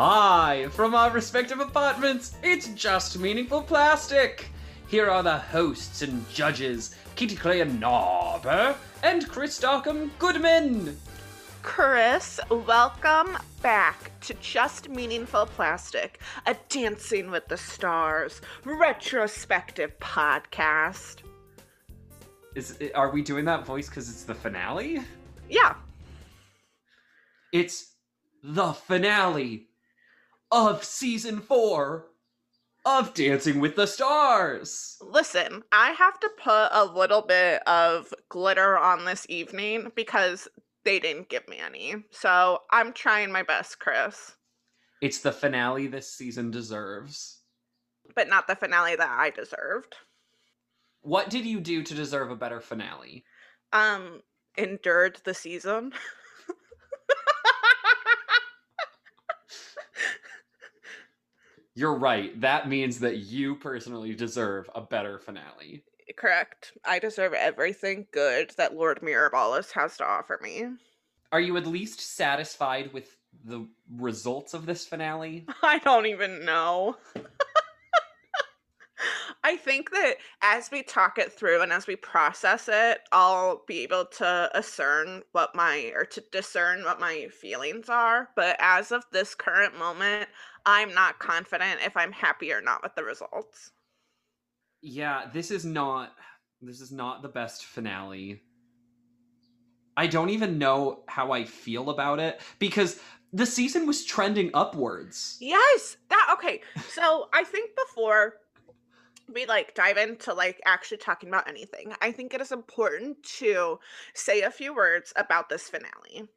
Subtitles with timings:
[0.00, 4.48] Live from our respective apartments, it's Just Meaningful Plastic.
[4.86, 8.74] Here are the hosts and judges, Kitty Clay Narber eh?
[9.02, 10.96] and Chris Darkham Goodman.
[11.64, 21.22] Chris, welcome back to Just Meaningful Plastic, a Dancing with the Stars retrospective podcast.
[22.54, 25.00] Is are we doing that voice because it's the finale?
[25.50, 25.74] Yeah,
[27.52, 27.94] It's
[28.44, 29.67] the finale
[30.50, 32.06] of season four
[32.84, 34.96] of Dancing with the Stars.
[35.02, 40.48] listen, I have to put a little bit of glitter on this evening because
[40.84, 41.96] they didn't give me any.
[42.10, 44.32] So I'm trying my best, Chris,
[45.02, 47.40] It's the finale this season deserves.
[48.14, 49.96] but not the finale that I deserved.
[51.02, 53.24] What did you do to deserve a better finale?
[53.72, 54.22] Um,
[54.56, 55.92] endured the season.
[61.78, 62.40] You're right.
[62.40, 65.84] That means that you personally deserve a better finale.
[66.16, 66.72] Correct.
[66.84, 70.64] I deserve everything good that Lord Mirabolus has to offer me.
[71.30, 75.46] Are you at least satisfied with the results of this finale?
[75.62, 76.96] I don't even know.
[79.44, 83.80] I think that as we talk it through and as we process it, I'll be
[83.80, 88.30] able to discern what my or to discern what my feelings are.
[88.34, 90.28] But as of this current moment,
[90.66, 93.70] I'm not confident if I'm happy or not with the results.
[94.82, 96.14] Yeah, this is not
[96.60, 98.42] this is not the best finale.
[99.96, 103.00] I don't even know how I feel about it because
[103.32, 105.36] the season was trending upwards.
[105.40, 106.60] Yes, that okay.
[106.92, 108.34] So I think before
[109.32, 113.78] we like dive into like actually talking about anything, I think it is important to
[114.14, 116.28] say a few words about this finale.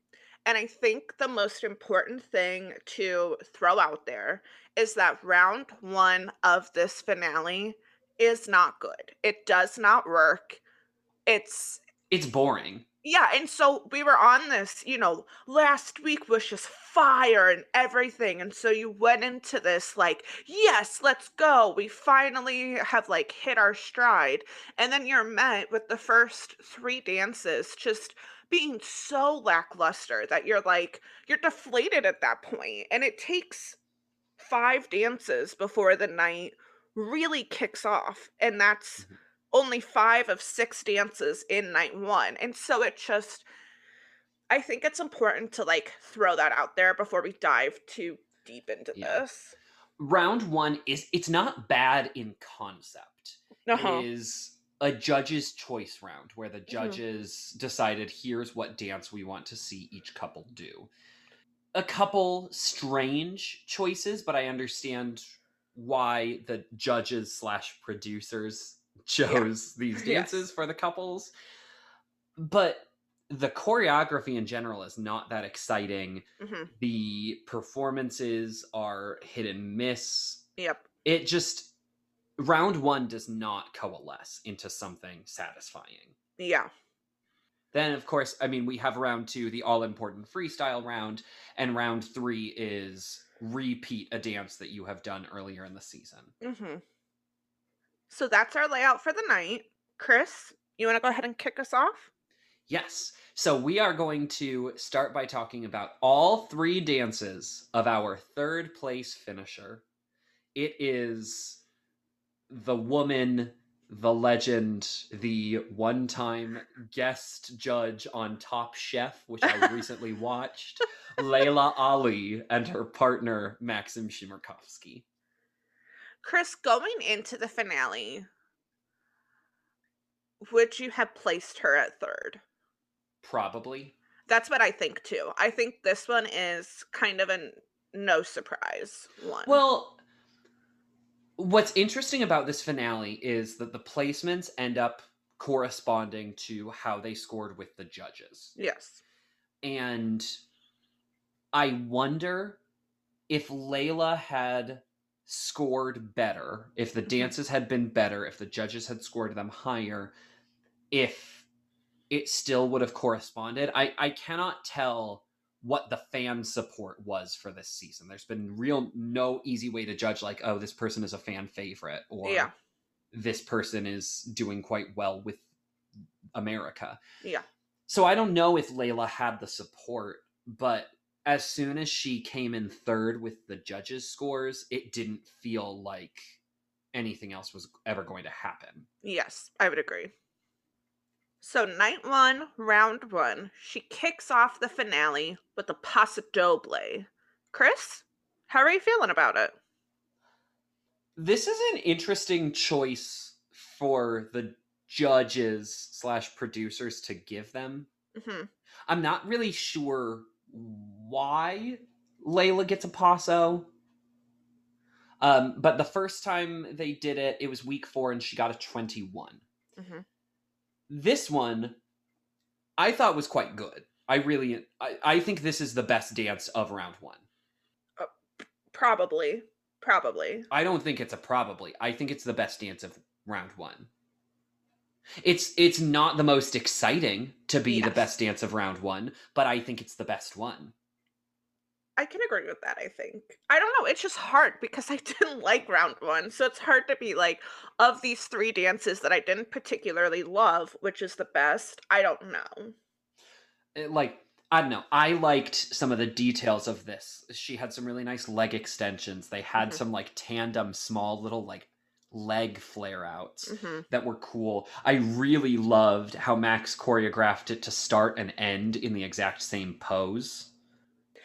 [0.46, 4.42] And I think the most important thing to throw out there
[4.76, 7.76] is that round one of this finale
[8.18, 9.16] is not good.
[9.24, 10.60] It does not work.
[11.26, 12.86] It's It's boring.
[13.04, 17.64] Yeah, and so we were on this, you know, last week was just fire and
[17.74, 18.42] everything.
[18.42, 21.74] And so you went into this like, yes, let's go.
[21.76, 24.44] We finally have like hit our stride.
[24.78, 28.14] And then you're met with the first three dances just
[28.52, 32.86] being so lackluster that you're like, you're deflated at that point.
[32.92, 33.76] And it takes
[34.38, 36.54] five dances before the night
[36.96, 38.30] really kicks off.
[38.40, 39.18] And that's Mhm.
[39.54, 42.38] Only five of six dances in night one.
[42.38, 43.44] And so it just,
[44.50, 48.70] I think it's important to like throw that out there before we dive too deep
[48.70, 49.22] into Yeah.
[49.22, 49.56] this.
[50.00, 53.38] Round 1 is it's not bad in concept.
[53.68, 54.00] Uh-huh.
[54.00, 57.00] It is a judge's choice round where the Mm-hmm.
[57.00, 60.90] judges decided here's what dance we want to see each couple do.
[61.76, 65.24] A couple strange choices, but I understand
[65.76, 70.32] why the judges slash producers chose these Yes.
[70.32, 71.32] dances for the couples.
[72.38, 72.88] But
[73.30, 76.24] the choreography in general is not that exciting.
[76.42, 80.88] hmm The performances are hit and miss Yep.
[81.06, 81.76] it just
[82.40, 86.70] round one does not coalesce into something satisfying Yeah.
[87.74, 91.24] then of course i mean we have round two the all important freestyle round
[91.58, 96.34] and round three is repeat a dance that you have done earlier in the season
[96.42, 96.82] hmm
[98.12, 99.64] So that's our layout for the night.
[99.98, 102.12] Chris, you want to go ahead and kick us off?
[102.72, 108.18] yes so we are going to start by talking about all three dances of our
[108.18, 109.84] third place finisher
[110.56, 111.60] it is
[112.50, 113.52] the woman
[113.90, 116.60] the legend the one time
[116.94, 120.82] guest judge on top chef which i recently watched
[121.20, 125.04] laila ali and her partner maxim chmerkovskiy
[126.24, 128.26] Chris, going into the finale,
[130.52, 132.42] would you have placed her at third?
[133.24, 133.96] probably
[134.28, 135.32] That's what I think too.
[135.38, 137.50] I think this one is kind of a
[137.94, 139.44] no surprise one.
[139.48, 139.98] Well,
[141.36, 145.02] what's interesting about this finale is that the placements end up
[145.38, 148.52] corresponding to how they scored with the judges.
[148.56, 149.02] yes.
[149.64, 150.26] And
[151.54, 152.60] I wonder
[153.28, 154.82] if Laila had
[155.34, 157.08] scored better, if the Mhm.
[157.08, 160.14] dances had been better, if the judges had scored them higher,
[160.92, 161.46] if
[162.10, 163.72] it still would have corresponded.
[163.74, 165.24] I, I cannot tell
[165.62, 168.10] what the fan support was for this season.
[168.10, 171.48] There's been real no easy way to judge like, oh, this person is a fan
[171.48, 172.52] favorite or Yeah.
[173.14, 175.38] this person is doing quite well with
[176.36, 177.00] America.
[177.24, 177.44] Yeah.
[177.88, 180.88] So I don't know if Laila had the support, but
[181.26, 186.22] as soon as she came in third with the judges' scores, it didn't feel like
[186.94, 188.88] anything else was ever going to happen.
[189.04, 190.12] Yes, I would agree.
[191.40, 197.06] So, night one, round one, she kicks off the finale with a Paso Doble.
[197.52, 198.04] Chris,
[198.48, 199.52] how are you feeling about it?
[201.18, 204.56] This is an interesting choice for the
[204.88, 207.88] judges slash producers to give them.
[208.26, 208.44] hmm
[208.88, 210.24] I'm not really sure
[211.12, 211.78] why
[212.26, 213.66] Laila gets a paso.
[215.22, 218.50] Um, but the first time they did it, it was week four, and she got
[218.50, 219.40] a 21.
[219.78, 220.00] hmm
[220.90, 221.76] This one,
[222.78, 223.84] I thought was quite good.
[224.08, 227.20] I really, I, I think this is the best dance of round one.
[228.74, 229.44] Probably.
[229.82, 230.44] Probably.
[230.52, 231.74] I don't think it's a probably.
[231.80, 233.88] I think it's the best dance of round one.
[235.24, 239.48] It's it's not the most exciting to be the best dance of round one, but
[239.48, 240.74] I think it's the best one.
[242.02, 243.24] I can agree with that, I think.
[243.50, 246.32] I don't know, it's just hard because I didn't like round one.
[246.32, 247.42] So it's hard to be like,
[247.80, 252.32] of these three dances that I didn't particularly love, which is the best, I don't
[252.32, 252.74] know.
[253.76, 254.84] it- like I don't know.
[254.92, 257.24] I liked some of the details of this.
[257.32, 259.30] She had some really nice leg extensions.
[259.30, 259.74] They had Mhm.
[259.74, 261.70] some like tandem small little like
[262.12, 264.68] leg flare outs hmm that were cool.
[264.84, 269.76] I really loved how Max choreographed it to start and end in the exact same
[269.80, 270.51] pose.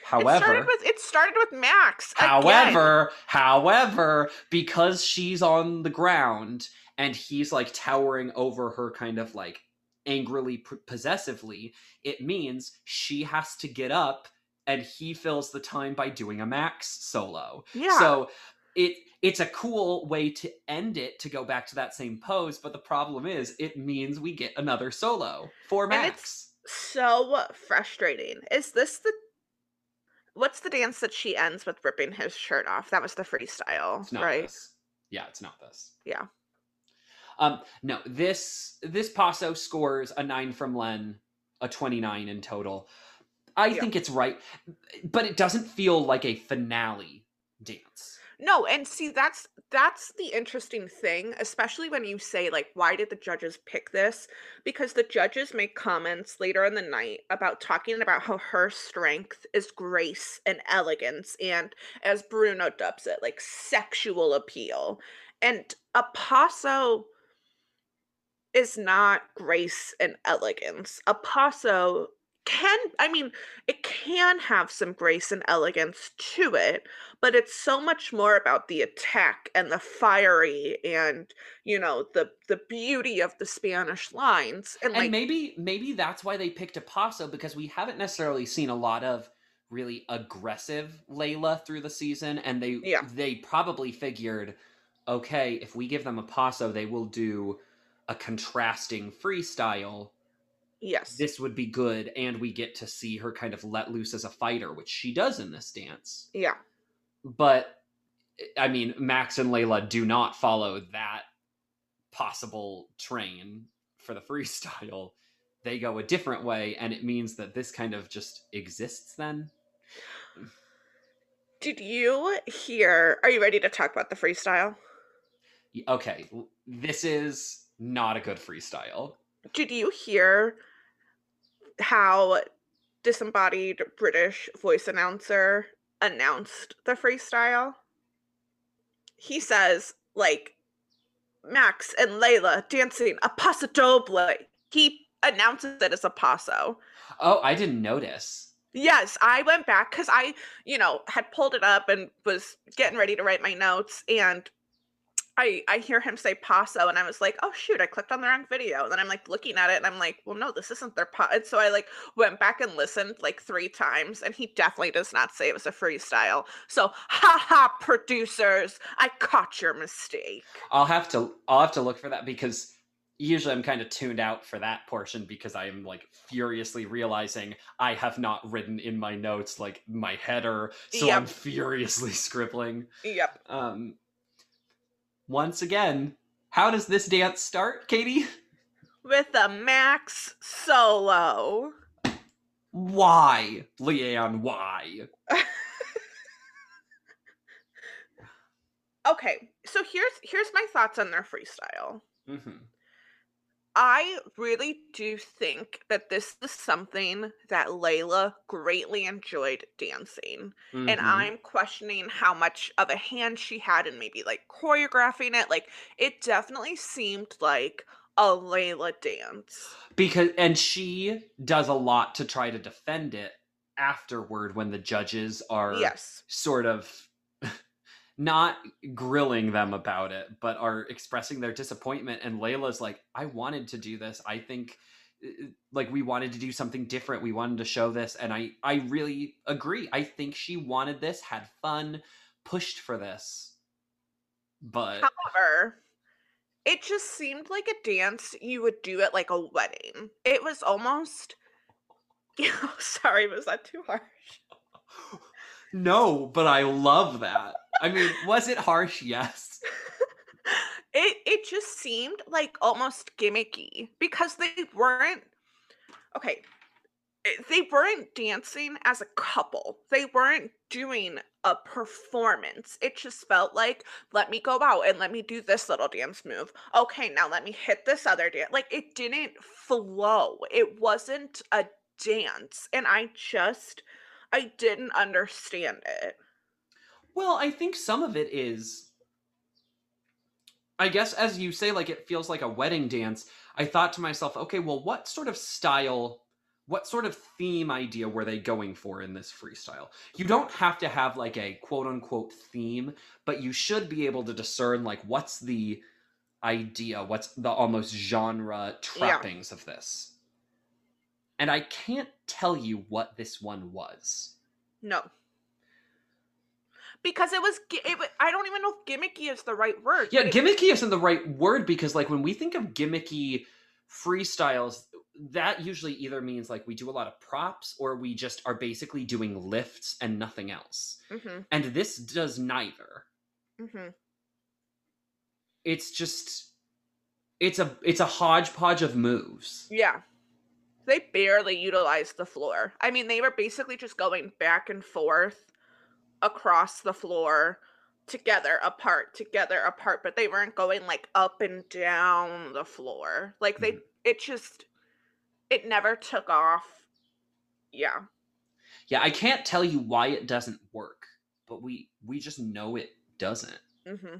[0.06, 2.12] It However, started with it started with Max.
[2.12, 2.28] again.
[2.28, 6.68] However, however, because she's on the ground
[6.98, 9.60] and he's like towering over her kind of like
[10.06, 11.74] angrily possessively,
[12.04, 14.28] it means she has to get up
[14.66, 17.64] and he fills the time by doing a max solo.
[17.74, 18.30] yeah, So
[18.74, 22.58] it it's a cool way to end it to go back to that same pose,
[22.58, 26.52] but the problem is it means we get another solo for And Max.
[26.66, 28.40] so frustrating.
[28.50, 29.12] Is this the
[30.36, 32.90] what's the dance that she ends with ripping his shirt off?
[32.90, 34.42] That was the freestyle, It's not right?
[34.42, 34.74] this.
[35.10, 35.92] Yeah, it's not this.
[36.04, 36.26] Yeah.
[37.38, 41.18] Um, no, this this Paso scores a nine from Len,
[41.60, 42.88] a twenty nine in total.
[43.56, 43.80] I Yeah.
[43.80, 44.38] think it's right,
[45.04, 47.24] but it doesn't feel like a finale
[47.62, 48.15] dance.
[48.38, 53.08] No, and see that's that's the interesting thing, especially when you say like why did
[53.08, 54.28] the judges pick this?
[54.64, 59.46] Because the judges make comments later in the night about talking about how her strength
[59.54, 65.00] is grace and elegance and as Bruno dubs it, like sexual appeal.
[65.40, 67.06] And a paso
[68.52, 71.00] is not grace and elegance.
[71.06, 72.08] A paso
[72.46, 73.32] can I mean
[73.66, 76.86] it can have some grace and elegance to it,
[77.20, 81.32] but it's so much more about the attack and the fiery and
[81.64, 86.24] you know the the beauty of the Spanish lines and, And like maybe maybe that's
[86.24, 89.30] why they picked a Paso because we haven't necessarily seen a lot of
[89.70, 93.02] really aggressive Laila through the season, and they Yeah.
[93.02, 94.56] they probably figured,
[95.08, 97.60] okay, if we give them a Paso, they will do
[98.08, 100.12] a contrasting freestyle
[100.80, 101.16] yes.
[101.16, 104.24] this would be good and we get to see her kind of let loose as
[104.24, 106.28] a fighter which she does in this dance.
[106.32, 106.54] Yeah.
[107.24, 107.72] But
[108.58, 111.22] i mean max and laila do not follow that
[112.12, 113.64] possible train
[113.98, 115.12] for the freestyle.
[115.62, 119.50] They go a different way and it means that this kind of just exists then?
[121.60, 124.76] Did you hear are you ready to talk about the freestyle?
[125.88, 126.30] Okay.
[126.66, 129.14] This is not a good freestyle
[129.52, 130.56] did you hear
[131.80, 132.40] how
[133.02, 135.66] disembodied British voice announcer
[136.00, 137.74] announced the freestyle?
[139.16, 140.54] He says, like,
[141.44, 144.34] Max and Laila dancing a paso doble.
[144.70, 146.78] He announces it as a paso.
[147.20, 148.46] oh i didn't notice
[148.78, 150.34] Yes, I went back because I,
[150.66, 154.50] you know, had pulled it up and was getting ready to write my notes, and
[155.38, 158.20] I I hear him say paso, and I was like, oh shoot, I clicked on
[158.20, 158.84] the wrong video.
[158.84, 161.06] And then I'm like looking at it, and I'm like, well, no, this isn't their
[161.06, 161.28] pa.
[161.32, 165.12] And so I like went back and listened like three times, and he definitely does
[165.12, 166.44] not say it was a freestyle.
[166.68, 170.44] So, ha ha, producers, I caught your mistake.
[170.70, 172.72] I'll have to I'll have to look for that because
[173.18, 177.54] usually I'm kind of tuned out for that portion because I am like furiously realizing
[177.78, 182.86] I have not written in my notes like my header, so I'm furiously scribbling.
[183.04, 183.38] Yep.
[183.48, 183.94] Um
[185.28, 186.14] once again,
[186.50, 188.26] how does this dance start, Katie?
[189.04, 191.72] With a max solo.
[192.70, 194.40] Why, Leanne?
[194.40, 195.08] Why?
[199.08, 202.00] Okay, so here's here's my thoughts on their freestyle.
[202.26, 202.56] hmm
[203.76, 210.52] I really do think that this is something that Laila greatly enjoyed dancing.
[210.88, 211.00] And Mhm.
[211.00, 215.50] I'm questioning how much of a hand she had in maybe like choreographing it.
[215.50, 217.84] Like, it definitely seemed like
[218.16, 219.76] a Laila dance.
[219.94, 223.32] Because and she does a lot to try to defend it
[223.78, 226.24] afterward when the judges are Yes.
[226.26, 227.05] sort of
[228.18, 228.56] not
[228.94, 232.20] grilling them about it, but are expressing their disappointment.
[232.24, 234.22] And Laila's like, I wanted to do this.
[234.26, 234.78] I think
[235.24, 237.22] uh, like we wanted to do something different.
[237.22, 238.14] We wanted to show this.
[238.14, 239.88] And I I really agree.
[239.92, 242.02] I think she wanted this, had fun,
[242.44, 243.52] pushed for this.
[244.62, 245.82] But However,
[246.64, 250.10] it just seemed like a dance you would do at like a wedding.
[250.24, 251.36] It was almost.
[252.78, 254.02] Sorry, was that too harsh?
[255.72, 257.54] no, but I love that.
[257.82, 259.02] I mean, was it harsh?
[259.02, 259.60] Yes.
[260.98, 265.24] It it just seemed like almost gimmicky because they weren't
[266.16, 266.40] okay,
[267.26, 269.76] eh, they weren't dancing as a couple.
[269.90, 272.78] They weren't doing a performance.
[272.80, 276.24] It just felt like, let me go out and let me do this little dance
[276.24, 276.50] move.
[276.74, 278.50] Okay, now let me hit this other dance.
[278.52, 280.38] Like it didn't flow.
[280.50, 281.66] It wasn't a
[282.02, 282.68] dance.
[282.72, 283.82] And I just
[284.32, 286.16] I didn't understand it.
[287.16, 288.90] Well, I think some of it is
[290.78, 293.26] I guess as you say like it feels like a wedding dance.
[293.56, 296.20] I thought to myself, okay, well what sort of style
[296.68, 299.88] what sort of theme idea were they going for in this freestyle?
[300.16, 302.92] You don't have to have like a quote unquote theme,
[303.24, 305.80] but you should be able to discern like what's the
[306.44, 308.76] idea, what's the almost genre Yeah.
[308.82, 310.12] trappings of this.
[311.38, 314.34] And I can't tell you what this one was.
[314.82, 315.02] No.
[317.06, 320.08] Because it was it, I don't even know if gimmicky is the right word.
[320.10, 323.46] Yeah, gimmicky isn't the right word because, like, when we think of gimmicky
[323.88, 324.82] freestyles,
[325.30, 328.54] that usually either means like we do a lot of props or we just are
[328.54, 330.98] basically doing lifts and nothing else.
[331.08, 333.04] Mhm, And this does neither.
[333.60, 333.94] mhm.
[335.64, 336.50] It's just
[337.38, 339.68] it's a it's a hodgepodge of moves.
[339.70, 340.00] Yeah.
[340.86, 342.72] They barely utilized the floor.
[342.80, 345.52] I mean, they were basically just going back and forth
[346.22, 347.60] across the floor
[348.06, 353.60] together apart together apart but they weren't going like up and down the floor like
[353.60, 353.82] they Mhm.
[354.04, 354.66] it just
[355.50, 356.84] it never took off
[357.72, 358.04] yeah
[358.88, 361.06] Yeah, I can't tell you why it doesn't work,
[361.46, 363.60] but we we just know it doesn't.
[363.86, 364.18] hmm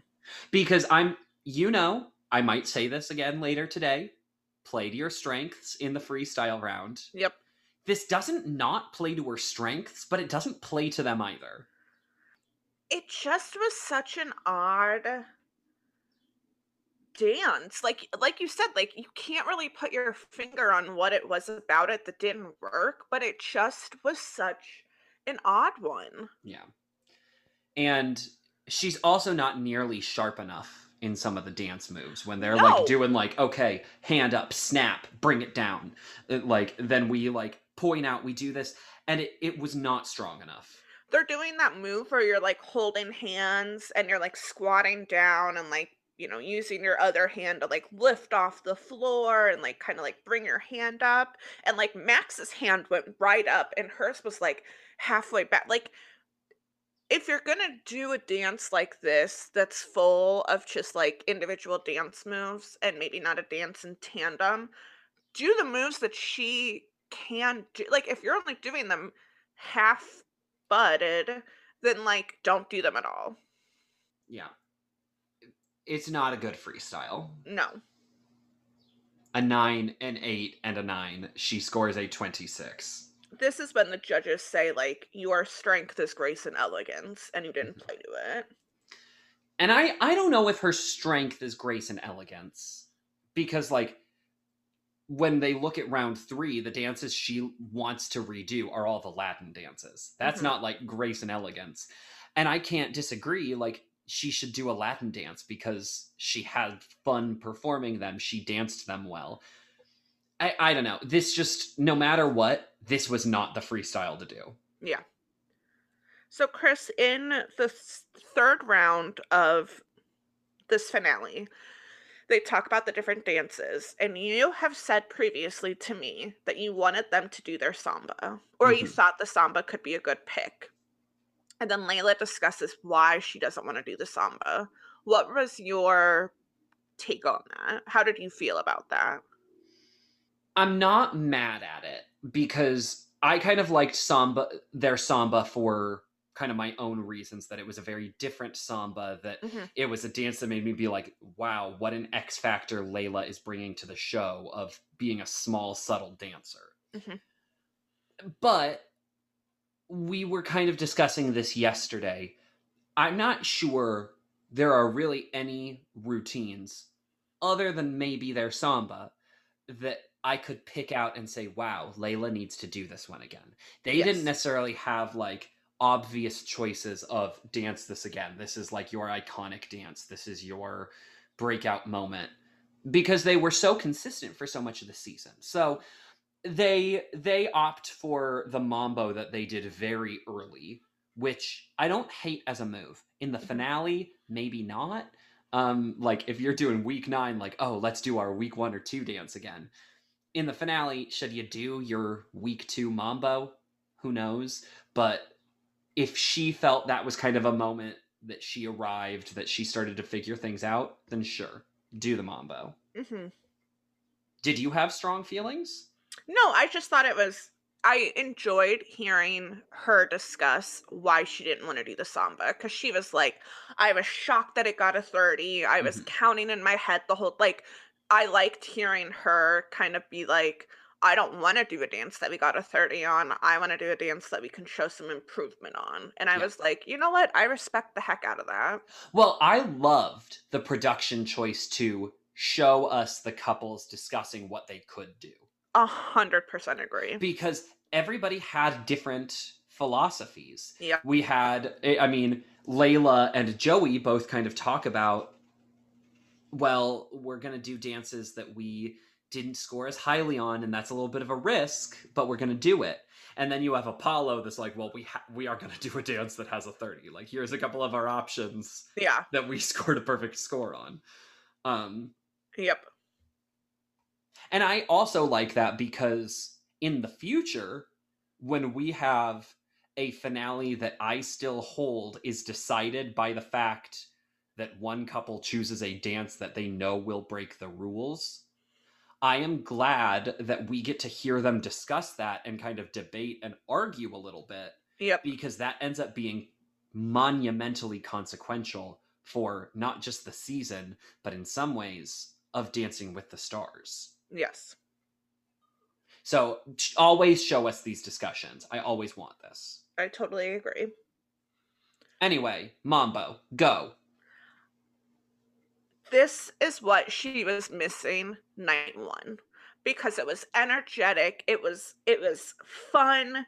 [0.50, 4.12] because I'm, you know, I might say this again later today.
[4.64, 7.02] Play to your strengths in the freestyle round.
[7.12, 7.36] yep
[7.86, 11.68] This doesn't not play to her strengths, but it doesn't play to them either.
[12.90, 15.02] It just was such an odd
[17.18, 21.26] dance like like you said like you can't really put your finger on what it
[21.26, 24.84] was about it that didn't work but it just was such
[25.26, 26.62] an odd one Yeah.
[27.76, 28.22] And
[28.68, 32.64] she's also not nearly sharp enough in some of the dance moves when they're No.
[32.64, 35.92] like doing like okay hand up snap bring it down
[36.28, 38.74] like then we like point out we do this
[39.08, 40.82] and it, it was not strong enough
[41.16, 45.70] they're doing that move where you're like holding hands and you're like squatting down and
[45.70, 49.78] like you know using your other hand to like lift off the floor and like
[49.78, 51.38] kind of like bring your hand up.
[51.64, 54.62] And like max's hand went right up and hers was like
[54.98, 55.64] halfway back.
[55.70, 55.90] Like
[57.08, 62.24] if you're gonna do a dance like this that's full of just like individual dance
[62.26, 64.68] moves and maybe not a dance in tandem
[65.32, 67.84] do the moves that she can do.
[67.90, 69.12] Like if you're only doing them
[69.54, 70.04] half
[70.68, 71.42] butted
[71.82, 73.38] then like don't do them at all.
[74.28, 74.48] Yeah.
[75.86, 77.30] It's not a good freestyle.
[77.44, 77.66] No.
[79.34, 83.98] A 9 an 8 and a 9 she scores a 26 this is when the
[83.98, 87.86] judges say like your strength is grace and elegance and you didn't mm-hmm.
[87.86, 88.46] play to it.
[89.58, 92.86] And i i don't know if her strength is grace and elegance
[93.34, 93.98] because like
[95.08, 99.08] when they look at round three the dances she wants to redo are all the
[99.08, 100.14] latin dances.
[100.18, 100.44] That's Mhm.
[100.44, 101.88] not like grace and elegance.
[102.34, 107.38] And i can't disagree like she should do a latin dance because she had fun
[107.40, 108.18] performing them.
[108.18, 109.42] She danced them well.
[110.40, 110.98] I i don't know.
[111.02, 114.54] This just no matter what this was not the freestyle to do.
[114.80, 115.00] Yeah.
[116.28, 117.68] So chris in the
[118.34, 119.80] third round of
[120.68, 121.48] this finale
[122.28, 126.74] they talk about the different dances and you have said previously to me that you
[126.74, 128.92] wanted them to do their samba or you Mhm.
[128.96, 130.70] thought the samba could be a good pick.
[131.60, 134.70] And then laila discusses why she doesn't want to do the samba.
[135.04, 136.32] What was your
[136.98, 137.82] take on that?
[137.86, 139.22] How did you feel about that?
[140.56, 146.02] I'm not mad at it because I kind of liked samba their samba for
[146.36, 149.70] kind of my own reasons that it was a very different samba that Mhm.
[149.76, 153.24] it was a dance that made me be like wow what an x factor laila
[153.26, 157.20] is bringing to the show of being a small subtle dancer Mhm.
[158.40, 158.90] but
[159.88, 162.34] we were kind of discussing this yesterday
[162.96, 164.12] i'm not sure
[164.50, 166.88] there are really any routines
[167.42, 169.12] other than maybe their samba
[169.68, 173.54] that i could pick out and say wow laila needs to do this one again
[173.84, 174.04] they Yes.
[174.04, 178.32] didn't necessarily have like obvious choices of dance this again.
[178.38, 180.04] This is like your iconic dance.
[180.04, 180.90] This is your
[181.36, 182.30] breakout moment
[182.90, 185.32] because they were so consistent for so much of the season.
[185.40, 185.80] So
[186.44, 190.80] they they opt for the mambo that they did very early,
[191.16, 193.02] which I don't hate as a move.
[193.20, 195.06] In the finale, maybe not.
[195.52, 198.80] Um like if you're doing week 9 like, "Oh, let's do our week 1 or
[198.80, 199.70] 2 dance again."
[200.34, 203.52] In the finale, should you do your week 2 mambo?
[204.02, 204.64] Who knows?
[204.94, 205.20] But
[205.96, 209.96] if she felt that was kind of a moment that she arrived, that she started
[209.96, 211.64] to figure things out, then sure,
[211.98, 212.76] do the mambo.
[212.94, 213.28] hmm
[214.40, 215.90] Did you have strong feelings?
[216.28, 217.50] No, I just thought it was.
[217.84, 222.90] I enjoyed hearing her discuss why she didn't want to do the samba because she
[222.90, 223.40] was like,
[223.78, 225.64] I was shocked that it got a 30.
[225.64, 226.06] I was Mhm.
[226.06, 227.64] counting in my head the whole like
[228.10, 230.68] I liked hearing her kind of be like,
[231.02, 233.32] I don't want to do a dance that we got a 30 on.
[233.42, 236.12] I want to do a dance that we can show some improvement on.
[236.16, 236.44] And I Yeah.
[236.44, 237.30] was like, you know what?
[237.34, 238.80] I respect the heck out of that.
[239.12, 245.18] Well, I loved the production choice to show us the couples discussing what they could
[245.20, 245.32] do
[245.74, 247.16] A hundred percent agree.
[247.16, 250.74] because everybody had different philosophies.
[250.80, 250.98] Yeah.
[251.04, 255.34] We had, I I mean, Laila and Joey both kind of talk about,
[256.52, 258.96] well, we're going to do dances that we
[259.30, 262.36] didn't score as highly on, and that's a little bit of a risk, but we're
[262.36, 262.98] going to do it.
[263.36, 265.98] And then you have Apolo that's like, well, we ha- we are going to do
[265.98, 267.10] a dance that has a 30.
[267.10, 269.24] Like, here's a couple of our options Yeah.
[269.32, 271.00] that we scored a perfect score on.
[271.64, 272.10] Um,
[272.56, 272.78] Yep.
[274.52, 277.86] and I also like that because in the future,
[278.38, 279.46] when we have
[279.98, 284.06] a finale that I still hold is decided by the fact
[284.56, 288.44] that one couple chooses a dance that they know will break the rules.
[289.22, 293.40] I am glad that we get to hear them discuss that and kind of debate
[293.42, 295.22] and argue a little bit Yep.
[295.24, 296.48] because that ends up being
[296.92, 303.36] monumentally consequential for not just the season, but in some ways of Dancing with the
[303.36, 304.12] Stars.
[304.30, 304.76] Yes.
[306.22, 306.60] So
[306.96, 308.66] always show us these discussions.
[308.70, 309.82] I always want this.
[309.98, 310.88] I totally agree.
[312.20, 313.92] Anyway, Mambo, go.
[316.10, 319.38] This is what she was missing night one
[319.84, 323.46] because it was energetic it was it was fun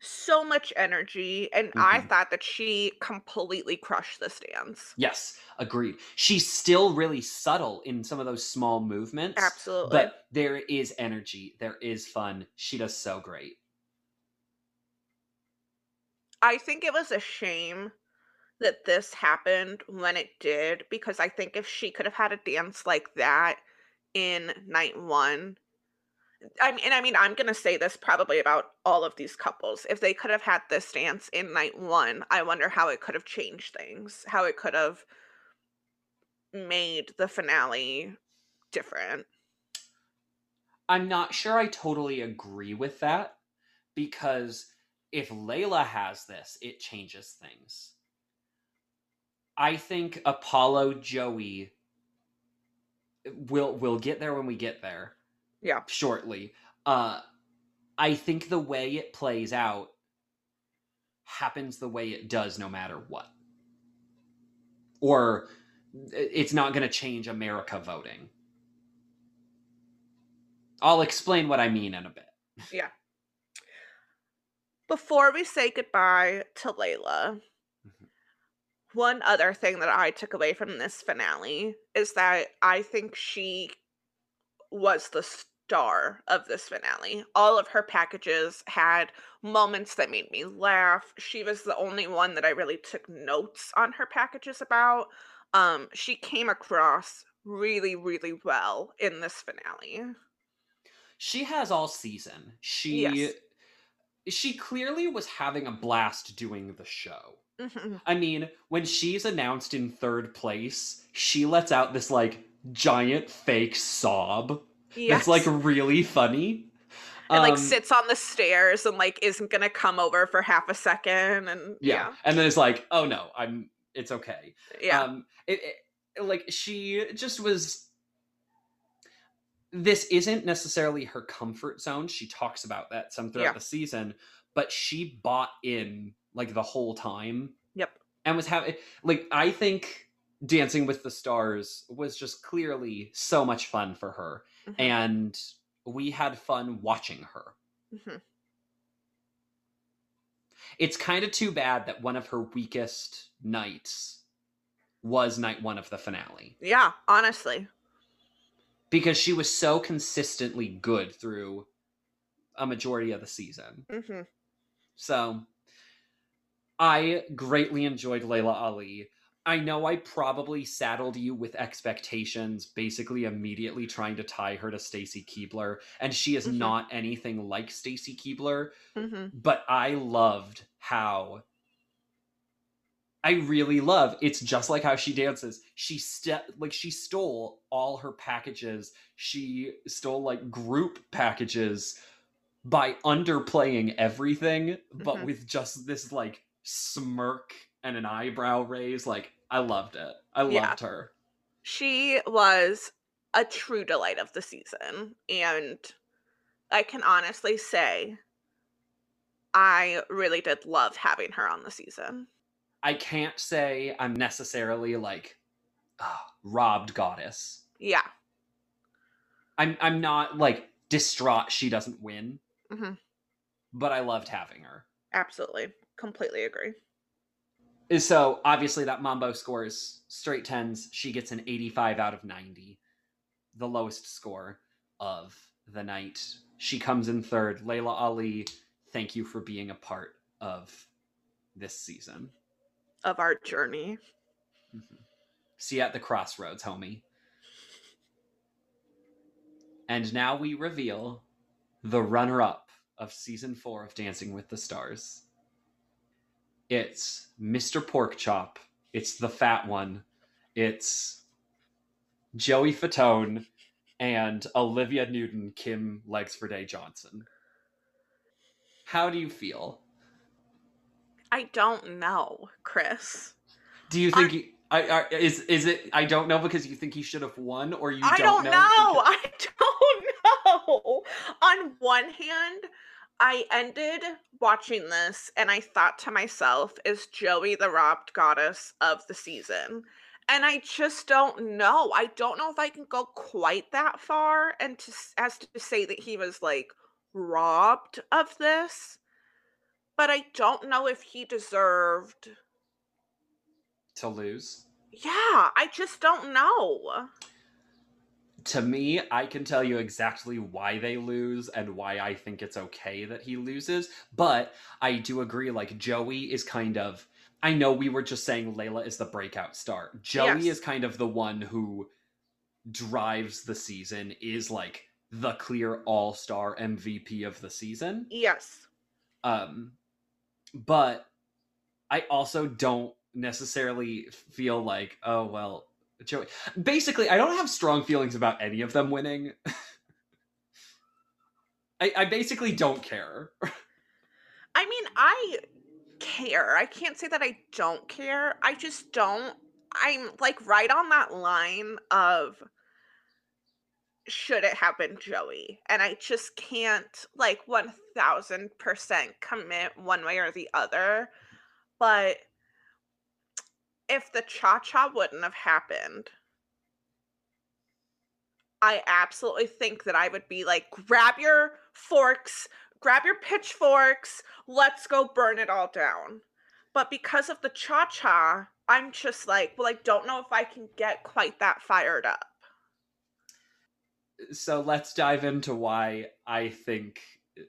[0.00, 2.08] so much energy and i Mhm.
[2.08, 5.96] thought that she completely crushed this dance Yes, agreed.
[6.16, 9.54] She's still really subtle in some of those small movements.
[9.56, 11.56] absolutely But there is energy.
[11.58, 12.48] There is fun.
[12.56, 13.60] She does so great.
[16.42, 17.92] i think it was a shame
[18.60, 22.40] that this happened when it did because i think if she could have had a
[22.44, 23.56] dance like that
[24.14, 25.56] in night one
[26.60, 29.86] I mean, and I mean, I'm gonna say this probably about all of these couples.
[29.90, 33.14] If they could have had this dance in night one, I wonder how it could
[33.14, 35.04] have changed things, how it could have
[36.52, 38.14] made the finale
[38.72, 39.26] different.
[40.88, 43.36] I'm not sure I totally agree with that
[43.94, 44.66] because
[45.12, 47.92] if Laila has this, it changes things.
[49.58, 51.72] I think Apolo Joey
[53.50, 55.16] will will get there when we get there.
[55.60, 55.80] Yeah.
[55.88, 56.52] Shortly.
[56.86, 57.20] Uh
[57.98, 59.90] I think the way it plays out
[61.24, 63.26] happens the way it does no matter what.
[65.00, 65.48] Or
[66.12, 68.28] it's not going to change America voting.
[70.80, 72.24] I'll explain what I mean in a bit.
[72.72, 72.88] Yeah.
[74.88, 77.40] Before we say goodbye to Laila.
[78.94, 83.70] One other thing that I took away from this finale is that I think she
[84.70, 87.24] was the star of this finale.
[87.34, 91.12] All of her packages had moments that made me laugh.
[91.18, 95.08] She was the only one that I really took notes on her packages about.
[95.52, 100.14] Um, she came across really, really well in this finale.
[101.18, 102.54] She has all season.
[102.60, 103.32] She Yes.
[104.28, 107.38] she clearly was having a blast doing the show.
[107.58, 108.00] Mhm.
[108.06, 113.74] I mean, when she's announced in third place, she lets out this like giant fake
[113.76, 114.62] sob
[114.94, 115.20] Yes.
[115.20, 116.64] It's like really funny.
[117.30, 120.68] and like Um, sits on the stairs and like isn't gonna come over for half
[120.68, 122.14] a second and yeah.
[122.24, 124.54] And then it's like, oh no, I'm it's okay.
[124.80, 125.02] yeah.
[125.02, 125.60] Um it,
[126.16, 127.88] it like she just was
[129.72, 132.08] this isn't necessarily her comfort zone.
[132.08, 133.52] She talks about that some throughout Yeah.
[133.52, 134.14] the season,
[134.54, 137.90] but she bought in like the whole time Yep.
[138.24, 140.08] and was having like I think
[140.46, 145.40] Dancing with the Stars was just clearly so much fun for her Mhm, and
[145.84, 147.54] we had fun watching her.
[147.92, 148.22] mhm.
[150.78, 154.22] It's kind of too bad that one of her weakest nights
[155.02, 157.68] was night 1 of the finale Yeah, honestly.
[158.90, 161.66] because she was so consistently good through
[162.56, 163.86] a majority of the season.
[163.90, 164.22] hmm
[164.96, 165.46] So
[166.80, 169.10] I greatly enjoyed Laila Ali.
[169.46, 174.78] I know I probably saddled you with expectations, basically immediately trying to tie her to
[174.78, 176.48] Stacy Keibler, and she is Mhm.
[176.48, 181.44] not anything like Stacy Keibler, hmm but I loved how
[183.24, 185.62] I really love it's just like how she dances.
[185.74, 188.92] She ste- like she stole all her packages.
[189.16, 192.00] She stole like group packages
[192.64, 195.24] by underplaying everything, but Mhm.
[195.24, 199.06] with just this like smirk and an eyebrow raise.
[199.06, 200.14] Like I loved it.
[200.34, 200.50] I Yeah.
[200.52, 201.12] loved her.
[201.62, 202.92] She was
[203.34, 205.16] a true delight of the season.
[205.28, 205.78] And
[206.70, 208.18] I can honestly say
[209.52, 212.28] I really did love having her on the season.
[212.82, 215.38] I can't say I'm necessarily like
[216.00, 217.64] ah, robbed goddess.
[217.78, 218.06] Yeah.
[219.58, 222.94] I'm I'm not like distraught she doesn't win, hmm
[223.72, 224.84] but I loved having her.
[225.12, 225.74] Absolutely.
[225.98, 226.72] Completely agree.
[227.98, 230.88] So obviously that Mambo scores straight tens.
[230.92, 232.78] She gets an 85 out of 90,
[233.56, 234.60] the lowest score
[235.00, 235.36] of
[235.72, 236.22] the night.
[236.58, 237.62] She comes in third.
[237.64, 238.46] Laila Ali,
[238.92, 240.86] thank you for being a part of
[241.56, 242.30] this season.
[243.04, 243.98] Of our journey.
[244.76, 244.96] Mm-hmm.
[245.56, 247.00] See you at the crossroads, homie.
[249.88, 251.22] And now we reveal
[251.82, 255.22] the runner up of season four of Dancing with the Stars.
[256.68, 257.80] It's Mr.
[257.84, 258.56] Porkchop.
[258.92, 260.02] It's the fat one.
[260.54, 261.22] It's
[262.36, 263.44] Joey Fatone
[264.00, 267.24] and Olivia Newton, Kim Legs for Day Johnson.
[268.84, 269.80] How do you feel?
[271.30, 273.34] I don't know, Chris.
[273.90, 275.88] Do you I- think he, I, I, is is it?
[275.94, 278.52] I don't know because you think he should have won, or you I don't, don't
[278.52, 278.92] know.
[278.94, 279.02] know.
[279.22, 281.02] because- I don't know.
[281.42, 282.64] On one hand,
[283.20, 284.02] I ended
[284.40, 289.82] watching this and I thought to myself, is Joey the robbed goddess of the season?
[290.28, 291.90] And I just don't know.
[291.94, 295.84] I don't know if I can go quite that far and to as to say
[295.86, 296.68] that he was like
[297.14, 298.98] robbed of this.
[299.96, 302.28] But I don't know if he deserved.
[303.96, 304.66] to lose.
[304.92, 307.08] Yeah, I just don't know.
[308.44, 312.56] To me, I can tell you exactly why they lose and why I think it's
[312.56, 313.88] okay that he loses.
[314.14, 317.06] But I do agree, like, Joey is kind of.
[317.42, 319.90] I know we were just saying Laila is the breakout star.
[320.02, 320.56] Joey Yes.
[320.56, 321.88] is kind of the one who
[322.70, 328.06] drives the season, is like the clear all star MVP of the season.
[328.10, 328.66] Yes.
[329.24, 329.72] Um,
[330.52, 331.06] but
[331.90, 335.67] I also don't necessarily feel like, oh well,
[336.04, 336.26] Joey.
[336.60, 339.32] Basically, I don't have strong feelings about any of them winning.
[341.80, 343.30] I, I basically don't care.
[344.54, 345.38] I mean, I
[346.00, 346.56] care.
[346.56, 348.36] I can't say that I don't care.
[348.42, 349.34] I just don't.
[349.74, 352.42] I'm like right on that line of
[354.08, 355.60] should it happen, Joey?
[355.68, 358.48] And I just can't like 1000%
[359.20, 361.10] commit one way or the other.
[361.78, 362.16] But
[363.88, 366.08] if the cha cha wouldn't have happened,
[368.60, 372.48] I absolutely think that I would be like, grab your forks,
[372.80, 376.20] grab your pitchforks, let's go burn it all down.
[376.74, 380.44] But because of the cha cha, I'm just like, well, I don't know if I
[380.44, 382.26] can get quite that fired up.
[384.32, 387.00] So let's dive into why I think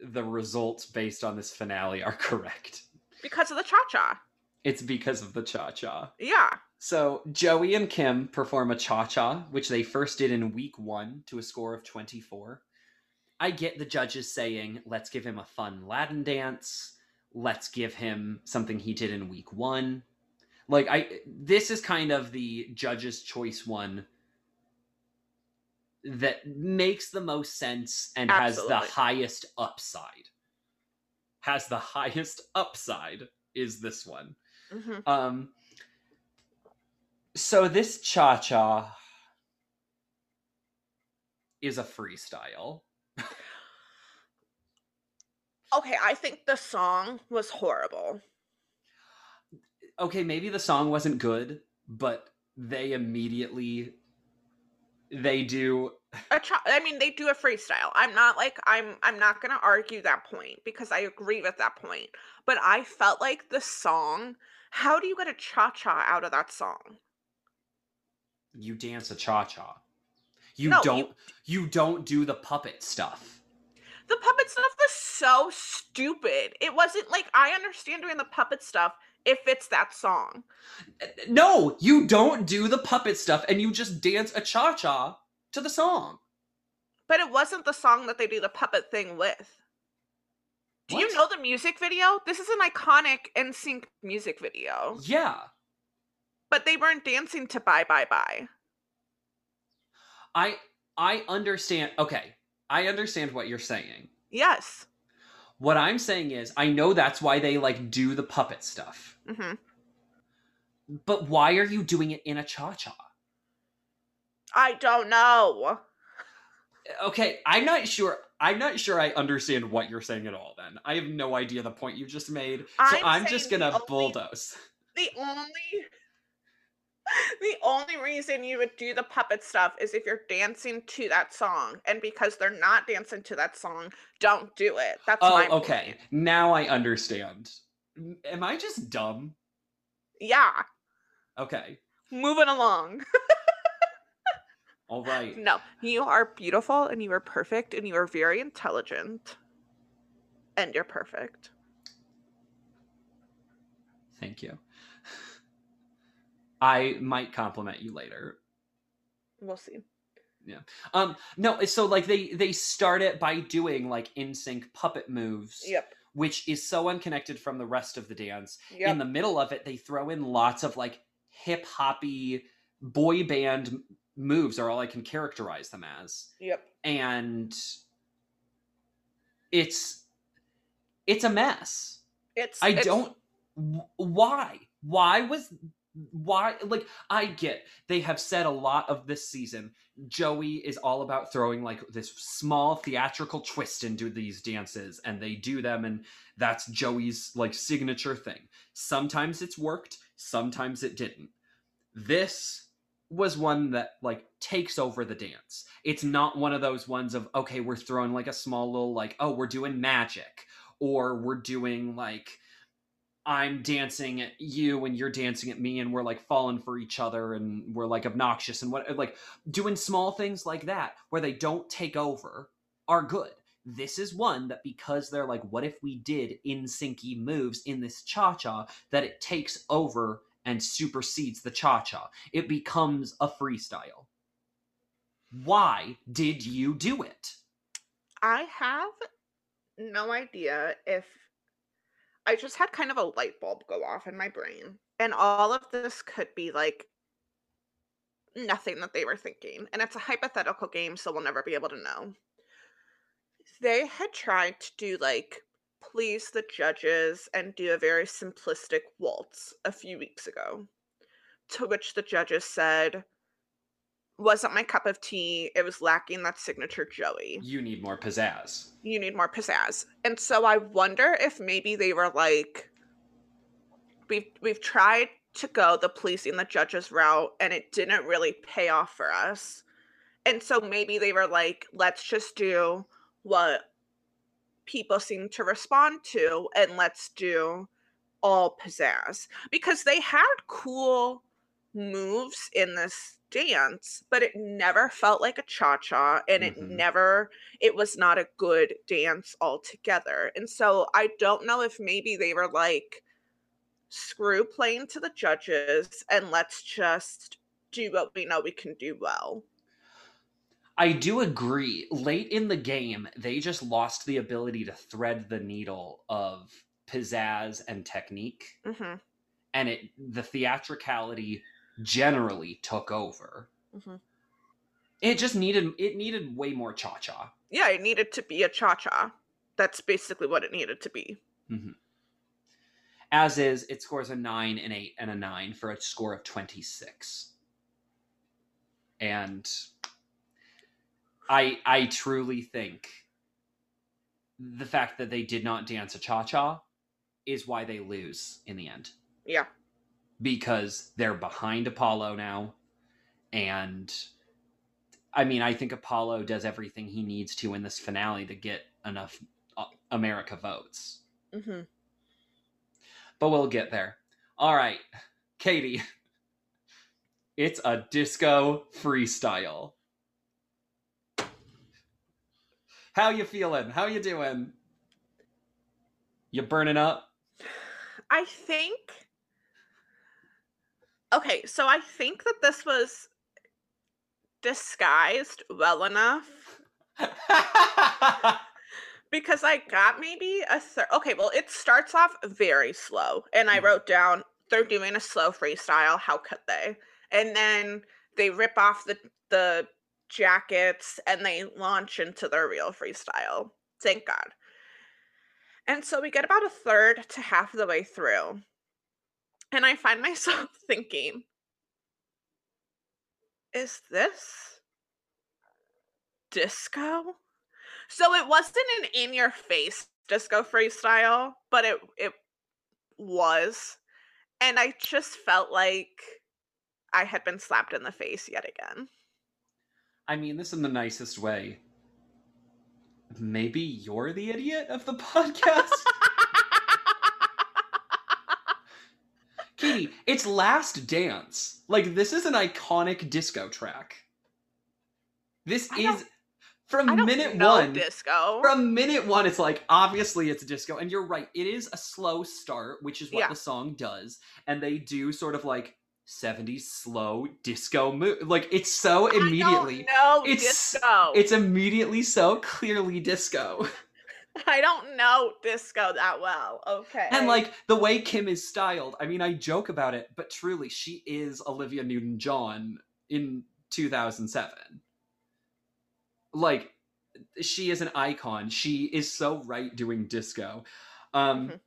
[0.03, 2.83] the results based on this finale are correct.
[3.21, 4.19] Because of the cha cha.
[4.63, 6.13] It's because of the cha cha.
[6.19, 6.49] Yeah.
[6.79, 11.23] So Joey and Kim perform a cha cha, which they first did in week one
[11.27, 12.61] to a score of 24.
[13.39, 16.95] I get the judges saying, let's give him a fun Latin dance.
[17.33, 20.03] Let's give him something he did in week one.
[20.67, 24.05] Like I this is kind of the judge's choice one
[26.03, 30.29] that makes the most sense and has the highest upside.
[31.41, 34.35] Has the highest upside is this one.
[34.71, 35.03] Mhm.
[35.05, 35.53] Um
[37.35, 38.95] so this cha-cha
[41.61, 42.81] is a freestyle.
[45.73, 48.21] Okay, I think the song was horrible.
[49.99, 53.95] Okay, maybe the song wasn't good, but they immediately
[55.11, 55.91] they do
[56.31, 57.91] A cha- I mean, they do a freestyle.
[57.93, 58.97] I'm not like I'm.
[59.03, 62.09] I'm not gonna argue that point because I agree with that point.
[62.45, 64.35] But I felt like the song.
[64.69, 66.97] How do you get a cha cha out of that song?
[68.53, 69.81] you dance a cha-cha.
[70.55, 73.41] You No, don't you don't do the puppet stuff.
[74.07, 76.55] The puppet stuff was so stupid.
[76.59, 80.43] It wasn't like I understand doing the puppet stuff if it's that song.
[81.27, 85.19] No, you don't do the puppet stuff and you just dance a cha-cha
[85.51, 86.17] to the song.
[87.07, 89.57] But it wasn't the song that they do the puppet thing with.
[90.89, 92.19] Do you know the music video?
[92.25, 94.99] This is an iconic NSYNC music video.
[95.03, 95.35] Yeah.
[96.49, 98.47] But they weren't dancing to Bye Bye Bye.
[100.33, 100.55] I
[100.97, 101.91] I understand.
[101.99, 102.33] Okay.
[102.69, 104.09] I understand what you're saying.
[104.31, 104.87] Yes.
[105.59, 109.17] What I'm saying is I know that's why they like do the puppet stuff.
[109.27, 109.53] hmm
[111.05, 112.95] But why are you doing it in a cha-cha?
[114.55, 115.79] I don't know.
[117.03, 118.17] Okay, I'm not sure.
[118.41, 120.79] I'm not sure I understand what you're saying at all then.
[120.85, 122.65] I have no idea the point you just made.
[122.89, 124.55] So I'm I'm, just going to only- bulldoze.
[124.95, 125.85] The only
[127.41, 131.33] the only reason you would do the puppet stuff is if you're dancing to that
[131.33, 131.75] song.
[131.85, 134.99] And because they're not dancing to that song, don't do it.
[135.07, 135.83] That's Oh, okay.
[135.85, 135.97] point.
[136.11, 137.49] Now I understand.
[138.25, 139.33] Am I just dumb?
[140.21, 140.51] Yeah.
[141.37, 141.79] Okay.
[142.11, 143.01] Moving along.
[144.89, 145.37] All right.
[145.37, 149.37] No, you are beautiful and you are perfect and you are very intelligent.
[150.57, 151.51] And you're perfect.
[154.19, 154.57] Thank you.
[156.61, 158.39] I might compliment you later.
[159.39, 159.77] We'll see.
[160.45, 160.59] Yeah.
[160.93, 165.63] Um no, so like they they start it by doing like in sync puppet moves,
[165.67, 165.93] Yep.
[166.13, 168.57] which is so unconnected from the rest of the dance.
[168.75, 168.89] Yep.
[168.89, 170.99] In the middle of it, they throw in lots of like
[171.29, 172.45] hip hoppy
[172.81, 173.79] boy band
[174.19, 176.27] moves are all I can characterize them as.
[176.39, 176.61] yep.
[176.83, 177.55] And
[179.51, 180.03] it's
[181.07, 181.99] it's a mess.
[182.35, 183.15] It's I it's- don't
[183.97, 184.59] why?
[184.81, 185.51] Why was
[186.11, 189.71] why like I get they have said a lot of this season
[190.07, 195.35] Joey is all about throwing like this small theatrical twist into these dances and they
[195.35, 196.05] do them and
[196.37, 198.39] that's Joey's like signature thing.
[198.73, 201.29] Sometimes it's worked, sometimes it didn't.
[201.93, 202.67] This
[203.09, 205.65] was one that like takes over the dance.
[205.83, 209.15] It's not one of those ones of okay, we're throwing like a small little like
[209.19, 210.45] oh, we're doing magic
[210.79, 212.39] or we're doing like
[213.25, 216.99] I'm dancing at you and you're dancing at me and we're like falling for each
[216.99, 219.15] other and we're like obnoxious and what like
[219.51, 222.49] doing small things like that where they don't take over
[222.87, 223.31] are good.
[223.65, 227.79] This is one that because they're like, what if we did in syncy moves in
[227.79, 232.09] this cha cha, that it takes over and supersedes the cha cha.
[232.33, 234.07] It becomes a freestyle.
[235.43, 237.35] Why did you do it?
[238.23, 238.89] I have
[239.77, 241.05] no idea if
[242.25, 244.79] I just had kind of a light bulb go off in my brain.
[244.97, 246.87] And all of this could be like
[248.35, 249.67] nothing that they were thinking.
[249.71, 252.13] And it's a hypothetical game, so we'll never be able to know.
[253.61, 255.43] They had tried to do like
[255.81, 260.67] please the judges and do a very simplistic waltz a few weeks ago.
[261.49, 263.03] To which the judges said,
[264.19, 265.49] wasn't my cup of tea.
[265.55, 268.71] It was lacking that signature Joey You need more pizzazz.
[268.83, 269.85] you need more pizzazz.
[270.03, 272.69] And so I wonder if maybe they were like,
[274.09, 278.69] we've we've tried to go the policing the judges route, and it didn't really pay
[278.69, 279.63] off for us.
[280.25, 282.85] And so maybe they were like, let's just do
[283.23, 283.68] what
[284.69, 287.67] people seem to respond to, and let's do
[288.23, 291.23] all pizzazz because they had cool
[291.73, 296.69] moves in this dance, but it never felt like a cha cha, and it Mhm.
[296.69, 300.31] never it was not a good dance altogether.
[300.35, 303.03] And so I don't know if maybe they were like,
[303.89, 307.37] screw playing to the judges and let's just
[307.71, 309.43] do what we know we can do well.
[310.79, 311.87] I do agree.
[311.91, 316.51] Late in the game, they just lost the ability to thread the needle of
[316.87, 318.95] pizzazz and technique, hmm
[319.53, 321.43] and it the theatricality
[321.83, 323.49] generally took over.
[323.83, 323.95] hmm
[325.01, 327.33] It just needed it needed way more cha cha.
[327.49, 329.11] Yeah, it needed to be a cha cha.
[329.57, 331.17] That's basically what it needed to be.
[333.11, 336.23] As is, it scores a nine, an eight, and a nine for a score of
[336.23, 337.33] twenty six.
[339.01, 339.49] And
[341.29, 342.89] I I truly think
[344.39, 346.61] the fact that they did not dance a cha cha
[347.25, 348.91] is why they lose in the end.
[349.25, 349.45] Yeah.
[350.21, 352.53] because they're behind Apolo now.
[353.33, 353.93] And
[355.13, 358.61] I mean, I think Apolo does everything he needs to in this finale to get
[358.85, 359.19] enough
[359.57, 360.99] uh, America votes.
[361.33, 361.61] hmm
[363.19, 363.97] But we'll get there.
[364.37, 364.79] All right,
[365.39, 365.81] Katie.
[367.37, 369.71] It's a disco freestyle.
[372.93, 373.71] How you feeling?
[373.71, 374.53] How you doing?
[376.31, 377.13] You burning up?
[378.11, 379.07] I think.
[381.13, 383.09] Okay, so I think that this was
[384.41, 386.59] disguised well enough
[389.11, 390.87] because I got maybe a third.
[390.93, 393.63] Okay, well, it starts off very slow, and I Mhm.
[393.63, 395.99] wrote down they're doing a slow freestyle.
[395.99, 396.77] How could they?
[397.11, 397.83] And then
[398.17, 398.97] they rip off the
[399.29, 399.67] the
[400.09, 403.51] jackets and they launch into their real freestyle.
[403.81, 404.33] Thank God.
[405.67, 408.41] And so we get about a third to half the way through,
[409.51, 411.23] and I find myself thinking,
[413.53, 414.61] is this
[416.31, 417.15] disco?
[417.87, 422.13] So it wasn't an in your face disco freestyle, but it it
[422.97, 423.77] was.
[424.41, 426.01] And I just felt like
[426.93, 428.87] I had been slapped in the face yet again.
[430.09, 431.59] I mean this in the nicest way.
[433.19, 435.69] Maybe you're the idiot of the podcast?
[439.55, 441.61] Katie, it's Last Dance.
[441.67, 443.97] Like this is an iconic disco track.
[445.45, 446.05] This I is
[446.67, 447.73] from minute one.
[447.73, 448.39] disco.
[448.41, 451.27] From minute one, it's like obviously it's a disco, and you're right.
[451.35, 453.27] It is a slow start, which is what Yeah.
[453.29, 455.75] the song does, and they do sort of like
[456.09, 458.27] 70s slow disco move.
[458.27, 461.11] Like it's so immediately, No, It's- disco.
[461.13, 463.67] it's immediately so clearly disco.
[464.47, 466.61] I don't know disco that well.
[466.65, 467.07] Okay.
[467.11, 470.67] And like the way Kym is styled, I mean, I joke about it, but truly,
[470.69, 474.49] she is Olivia Newton John in 2007.
[476.33, 476.71] Like,
[477.41, 478.49] she is an icon.
[478.49, 480.63] She is so right doing disco.
[481.13, 481.59] Um, Mhm.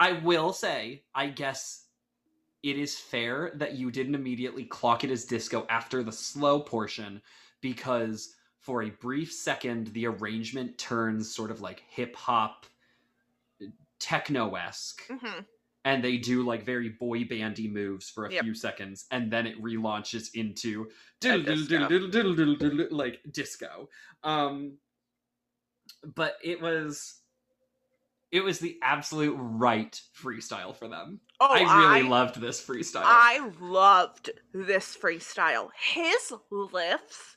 [0.00, 1.87] I will say, I guess
[2.62, 7.22] it is fair that you didn't immediately clock it as disco after the slow portion
[7.60, 12.66] because for a brief second the arrangement turns sort of like hip hop
[13.98, 15.46] techno esque Mhm.
[15.84, 18.44] and they do like very boy bandy moves for a Yep.
[18.44, 20.90] few seconds and then it relaunches into
[22.90, 23.88] like disco
[24.22, 24.78] um
[26.14, 27.22] but it was
[28.30, 33.50] it was the absolute right freestyle for them Oh, i really loved this freestyle I
[33.60, 35.68] loved this freestyle.
[35.76, 37.36] His lifts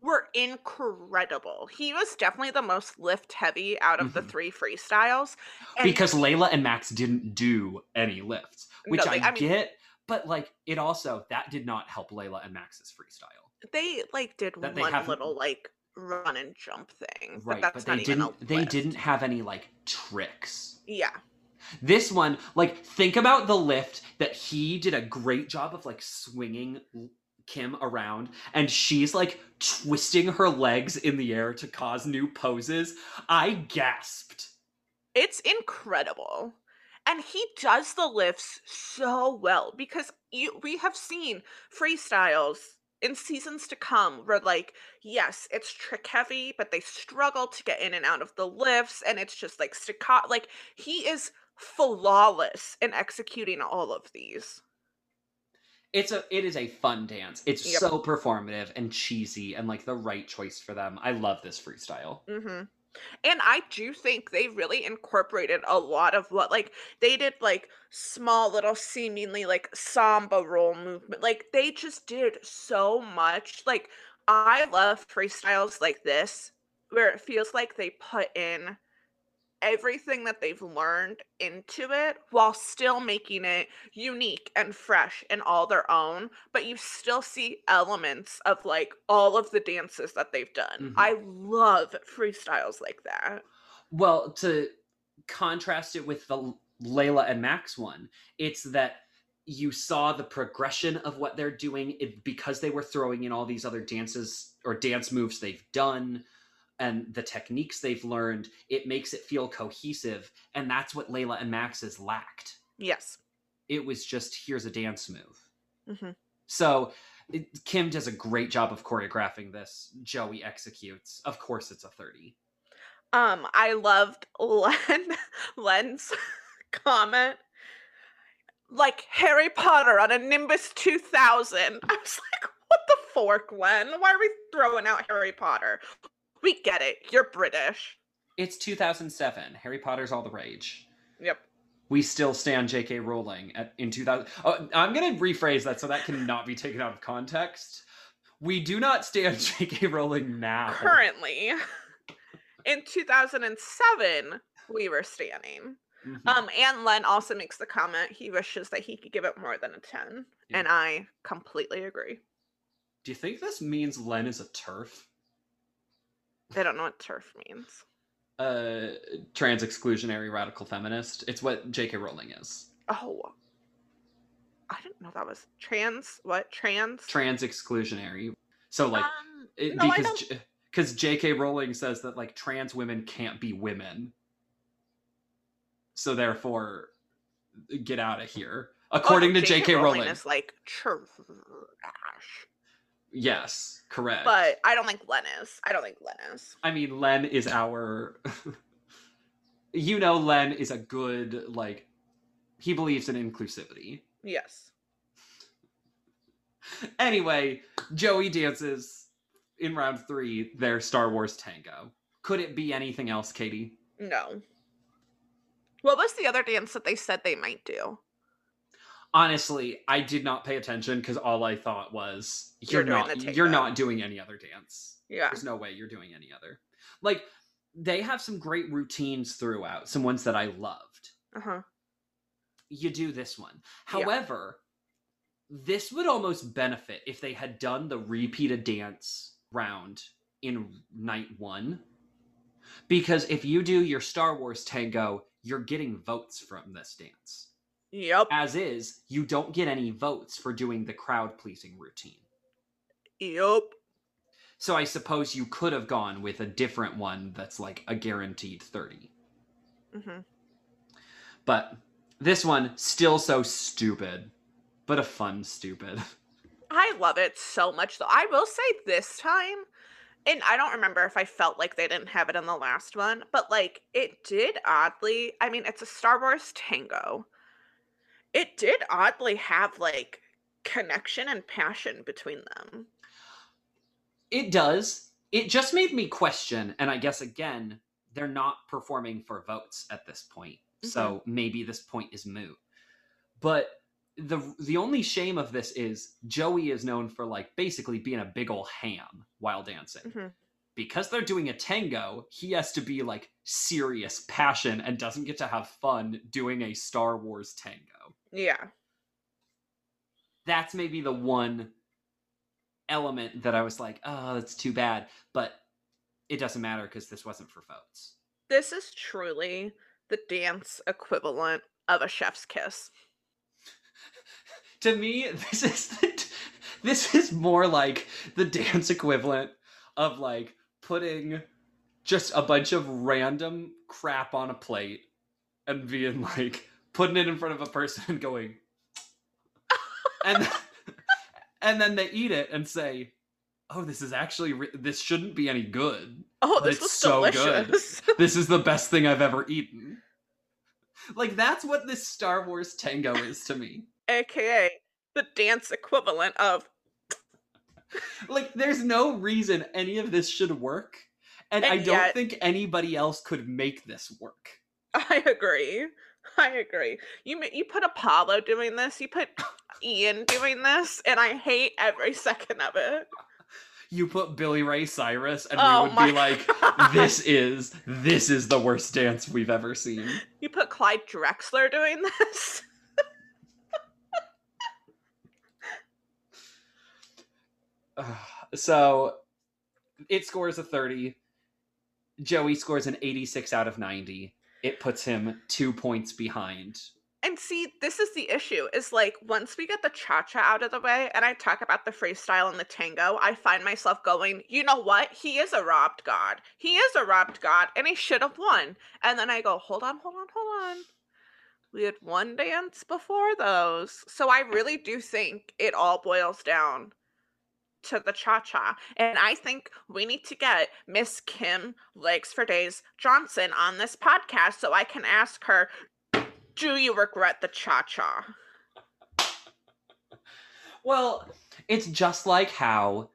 [0.00, 1.68] were incredible.
[1.76, 4.28] He was definitely the most lift heavy out of the Mhm.
[4.30, 5.34] three freestyles.
[5.76, 9.48] and- because laila and max didn't do any lifts which No, i, they- I mean-
[9.48, 14.36] get but like it also that did not help laila and max's freestyle They like
[14.36, 15.68] did That one little like
[15.98, 20.80] run and jump thing, right but but, they didn't they didn't have any like tricks
[20.86, 21.20] Yeah,
[21.82, 26.00] This one, like, think about the lift that he did a great job of, like,
[26.02, 26.80] swinging
[27.46, 32.94] Kym around, and she's, like, twisting her legs in the air to cause new poses.
[33.28, 34.50] I gasped.
[35.14, 36.54] it's incredible.
[37.06, 41.42] And he does the lifts so well because you, we have seen
[41.76, 42.58] freestyles
[43.02, 47.80] in seasons to come where like yes it's trick heavy but they struggle to get
[47.80, 52.76] in and out of the lifts and it's just like staccato like he is flawless
[52.80, 54.62] in executing all of these
[55.92, 57.42] It's a, it is a fun dance.
[57.44, 57.84] It's Yep.
[57.86, 60.98] so performative and cheesy and, like, the right choice for them.
[61.02, 62.22] I love this freestyle.
[62.28, 62.68] hmm
[63.24, 67.68] And I do think they really incorporated a lot of what, like, they did like
[67.90, 71.22] small little seemingly like samba roll movement.
[71.22, 73.62] Like, they just did so much.
[73.66, 73.88] Like,
[74.26, 76.52] I love freestyles like this,
[76.90, 78.76] where it feels like they put in
[79.62, 85.66] everything that they've learned into it while still making it unique and fresh and all
[85.66, 90.52] their own but you still see elements of like all of the dances that they've
[90.54, 90.94] done Mhm.
[90.96, 93.42] i love freestyles like that
[93.90, 94.68] Well, to
[95.26, 98.96] contrast it with the Laila and Max one, it's that
[99.46, 103.64] you saw the progression of what they're doing because they were throwing in all these
[103.64, 106.22] other dances or dance moves they've done
[106.80, 111.50] and the techniques they've learned it makes it feel cohesive and that's what laila and
[111.50, 113.18] max has lacked Yes.
[113.68, 115.38] it was just here's a dance move
[115.88, 116.14] Mhm.
[116.46, 116.92] so
[117.32, 121.88] it, kym does a great job of choreographing this joey executes of course it's a
[121.88, 122.34] 30
[123.12, 125.06] Um, I loved Len
[125.56, 126.12] Len's
[126.72, 127.36] comment.
[128.70, 131.58] Like Harry Potter on a Nimbus 2000.
[131.88, 133.92] I was like, what the fork, Len?
[133.98, 135.80] Why are we throwing out Harry Potter?
[136.42, 136.96] We get it.
[137.10, 137.96] You're British.
[138.36, 140.86] it's 2007 harry potter's all the rage
[141.20, 141.38] Yep.
[141.88, 143.00] we still stand J.K.
[143.00, 144.26] Rowling at in 2000.
[144.44, 147.82] Oh, I'm going to rephrase that so that cannot be taken out of context.
[148.40, 149.86] We do not stand J.K.
[149.88, 150.70] Rowling now.
[150.74, 151.54] Currently,
[152.66, 154.40] in 2007,
[154.72, 155.76] we were standing.
[156.06, 156.26] Mhm.
[156.28, 159.58] Um, and Len also makes the comment he wishes that he could give it more
[159.58, 160.24] than a 10.
[160.50, 160.58] Yeah.
[160.58, 162.20] And I completely agree.
[163.04, 165.07] do you think this means Len is a turf?
[166.56, 167.66] I don't know what turf means.
[168.38, 168.94] Uh,
[169.34, 171.24] trans exclusionary radical feminist.
[171.28, 171.96] It's what J.K.
[171.96, 172.70] Rowling is.
[172.88, 173.20] Oh.
[174.70, 176.20] I didn't know that was trans.
[176.24, 176.50] What?
[176.52, 177.06] Trans?
[177.06, 178.32] Trans exclusionary.
[178.70, 180.40] So like Um, it, no, I because J-
[180.70, 181.32] because J.K.
[181.32, 184.12] Rowling says that like trans women can't be women.
[185.94, 186.90] So therefore,
[187.82, 188.70] get out of here.
[188.92, 189.74] Oh, no, According to J.K.
[189.74, 190.02] Rowling.
[190.02, 191.06] is like trash.
[193.10, 194.24] Yes, correct.
[194.24, 195.60] But I don't think Len is.
[195.64, 196.54] I don't think Len is.
[196.62, 198.20] I mean, Len is our.
[199.72, 201.86] you know, Len is a good like.
[202.58, 204.02] He believes in inclusivity.
[204.22, 204.72] Yes.
[206.98, 207.62] Anyway,
[207.94, 209.06] Joey dances
[209.58, 211.90] in round three their Star Wars tango.
[212.22, 213.74] Could it be anything else, Katie?
[213.98, 214.42] No.
[215.82, 217.98] What was the other dance that they said they might do?
[219.18, 223.48] Honestly, I did not pay attention because all I thought was You're you're, not you're
[223.48, 224.98] not doing any other dance.
[225.08, 225.28] Yeah.
[225.30, 226.60] There's no way you're doing any other.
[227.02, 227.22] Like
[227.74, 231.10] they have some great routines throughout, some ones that I loved.
[231.36, 231.60] Uh huh.
[232.70, 233.54] you do this one.
[233.94, 234.04] Yeah.
[234.04, 234.58] However,
[235.50, 240.02] this would almost benefit if they had done the repeated dance round
[240.42, 241.80] in night one.
[242.88, 247.47] Because if you do your Star Wars tango, you're getting votes from this dance.
[247.92, 248.28] Yep.
[248.30, 252.20] As is, you don't get any votes for doing the crowd pleasing routine.
[253.20, 253.62] Yep.
[254.58, 258.62] So I suppose you could have gone with a different one that's like a guaranteed
[258.62, 259.10] 30.
[259.94, 260.18] hmm
[261.44, 261.76] But
[262.20, 264.30] this one, still so stupid,
[264.86, 266.02] but a fun stupid.
[266.70, 268.06] I love it so much though.
[268.08, 269.64] I will say this time,
[270.26, 272.96] and I don't remember if I felt like they didn't have it in the last
[272.96, 277.26] one, but like it did oddly, I mean, it's a Star Wars tango.
[278.32, 280.20] It did oddly have like
[280.64, 282.86] connection and passion between them.
[284.30, 285.10] It does.
[285.32, 287.80] It just made me question, and I guess again,
[288.14, 290.58] they're not performing for votes at this point.
[290.84, 292.56] So maybe this point is moot.
[293.40, 293.68] But
[294.16, 298.24] the the only shame of this is Joey is known for like basically being a
[298.24, 300.10] big ol' ham while dancing.
[300.10, 300.32] Mhm.
[300.74, 305.38] Because they're doing a tango, he has to be like serious passion and doesn't get
[305.38, 308.14] to have fun doing a Star Wars tango.
[308.32, 308.68] Yeah.
[310.46, 311.70] That's maybe the one
[312.88, 315.06] element that I was like, oh, that's too bad.
[315.32, 315.52] But
[316.28, 318.14] it doesn't matter because this wasn't for votes.
[318.48, 319.72] This is truly
[320.08, 322.90] the dance equivalent of a chef's kiss.
[324.80, 326.24] to me, this is the,
[326.82, 328.06] this is more like
[328.36, 329.50] the dance equivalent
[329.96, 331.42] of like putting
[332.04, 335.02] just a bunch of random crap on a plate
[335.66, 338.54] and being like putting it in front of a person and going
[340.24, 340.48] and
[341.62, 343.12] and then they eat it and say
[343.70, 346.24] oh this is actually re- this shouldn't be any good.
[346.40, 347.74] Oh, this it's was so good.
[348.18, 349.98] this is the best thing i've ever eaten.
[351.14, 353.84] Like that's what this star wars tango is to me.
[354.08, 354.70] AKA
[355.14, 356.68] the dance equivalent of
[358.28, 360.96] like there's no reason any of this should work
[361.50, 364.50] and, i And don't think anybody else could make this work.
[364.94, 365.86] I agree.
[366.36, 366.98] I agree.
[367.24, 369.28] You you put Apolo doing this, you put
[369.82, 373.08] Ian doing this, and I hate every second of it.
[373.90, 376.88] you put billy ray cyrus and oh we would be like God.
[376.92, 380.06] this is this is the worst dance we've ever seen
[380.40, 382.62] You put Clyde Drexler doing this.
[388.54, 389.14] so
[390.08, 391.16] it scores a 30
[392.22, 396.80] joey scores an 86 out of 90 it puts him two points behind
[397.22, 400.62] And see, this is the issue is like once we get the cha cha out
[400.62, 404.02] of the way and I talk about the freestyle and the tango, I find myself
[404.04, 405.12] going, you know what?
[405.12, 406.40] He is a robbed god.
[406.56, 408.76] He is a robbed god and he should have won.
[409.02, 410.84] And then I go, hold on, hold on, hold on.
[411.72, 414.04] We had one dance before those.
[414.08, 416.92] So I really do think it all boils down
[417.84, 418.76] to the cha cha.
[418.96, 423.96] And I think we need to get Miss Kym Legs for Days Johnson on this
[423.96, 425.68] podcast so I can ask her,
[426.56, 428.24] do you regret the cha cha?
[430.84, 431.28] Well,
[431.68, 433.10] it's just like how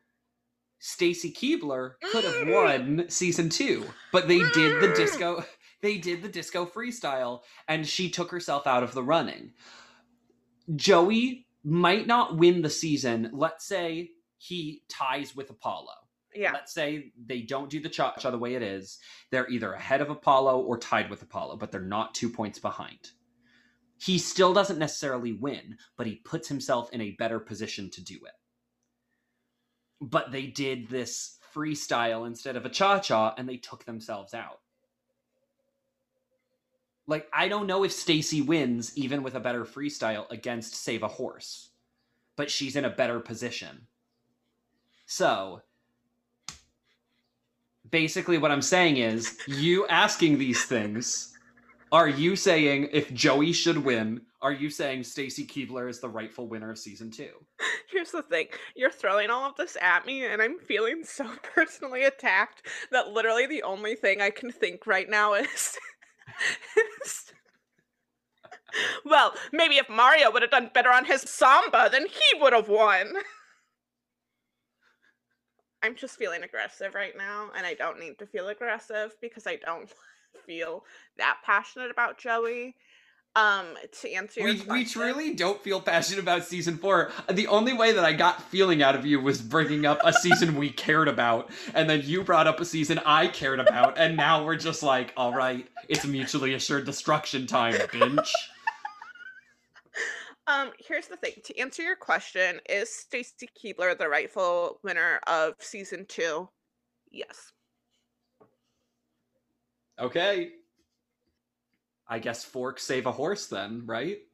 [0.80, 2.54] Stacy Keibler could have Mm.
[2.54, 5.44] won season two, but they did the disco.
[5.82, 9.52] They did the disco freestyle, and she took herself out of the running.
[10.78, 13.30] Joey might not win the season.
[13.34, 14.12] Let's say
[14.44, 15.96] he ties with Apolo.
[16.36, 16.52] Yeah.
[16.52, 18.98] Let's say they don't do the cha cha the way it is.
[19.32, 23.12] They're either ahead of Apolo or tied with Apolo, but they're not two points behind.
[24.02, 28.16] He still doesn't necessarily win, but he puts himself in a better position to do
[28.16, 28.34] it.
[30.02, 34.60] But they did this freestyle instead of a cha cha and they took themselves out.
[37.08, 41.08] Like, I don't know if Stacy wins even with a better freestyle against Save a
[41.08, 41.70] Horse,
[42.36, 43.88] but she's in a better position.
[45.16, 45.62] So,
[47.92, 51.38] basically, what I'm saying is, you asking these things,
[51.92, 56.48] are you saying if Joey should win, are you saying Stacy Keibler is the rightful
[56.48, 57.30] winner of season two?
[57.92, 62.06] Here's the thing you're throwing all of this at me, and I'm feeling so personally
[62.06, 65.78] attacked that literally the only thing I can think right now is.
[67.06, 67.26] is-
[69.06, 72.68] well, maybe if Mario would have done better on his samba, then he would have
[72.68, 73.14] won.
[75.84, 79.58] I'm just feeling aggressive right now, and I don't need to feel aggressive because I
[79.58, 79.90] don't
[80.46, 80.86] feel
[81.18, 82.76] that passionate about Joey.
[83.36, 83.66] Um,
[84.02, 87.12] to answer your We, we truly don't feel passionate about season four.
[87.32, 90.56] The only way that I got feeling out of you was bringing up a season
[90.56, 94.46] we cared about, and then you brought up a season I cared about, and now
[94.46, 98.30] we're just like, all right, it's mutually assured destruction time, bitch.
[100.46, 101.36] Um, here's the thing.
[101.46, 106.50] To answer your question, is Stacy Keibler the rightful winner of season two?
[107.12, 107.54] Yes.
[110.00, 110.52] Okay.
[112.08, 114.18] I guess fork save a horse then, right?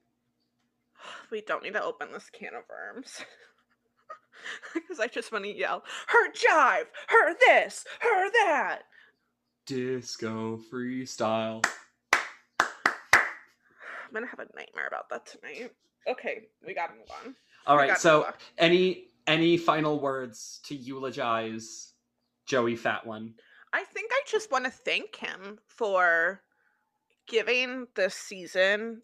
[1.32, 3.22] We don't need to open this can of worms.
[4.74, 8.84] Because I just want to yell, her jive, her this, her that.
[9.66, 11.62] Disco freestyle.
[12.14, 12.22] I'm
[14.14, 15.72] gonna have a nightmare about that tonight.
[16.08, 17.36] Okay, we gotta move on.
[17.68, 21.94] All We right, so any any final words to eulogize
[22.46, 23.34] Joey Fatone?
[23.74, 26.42] I think I just want to thank him for
[27.28, 29.04] giving this season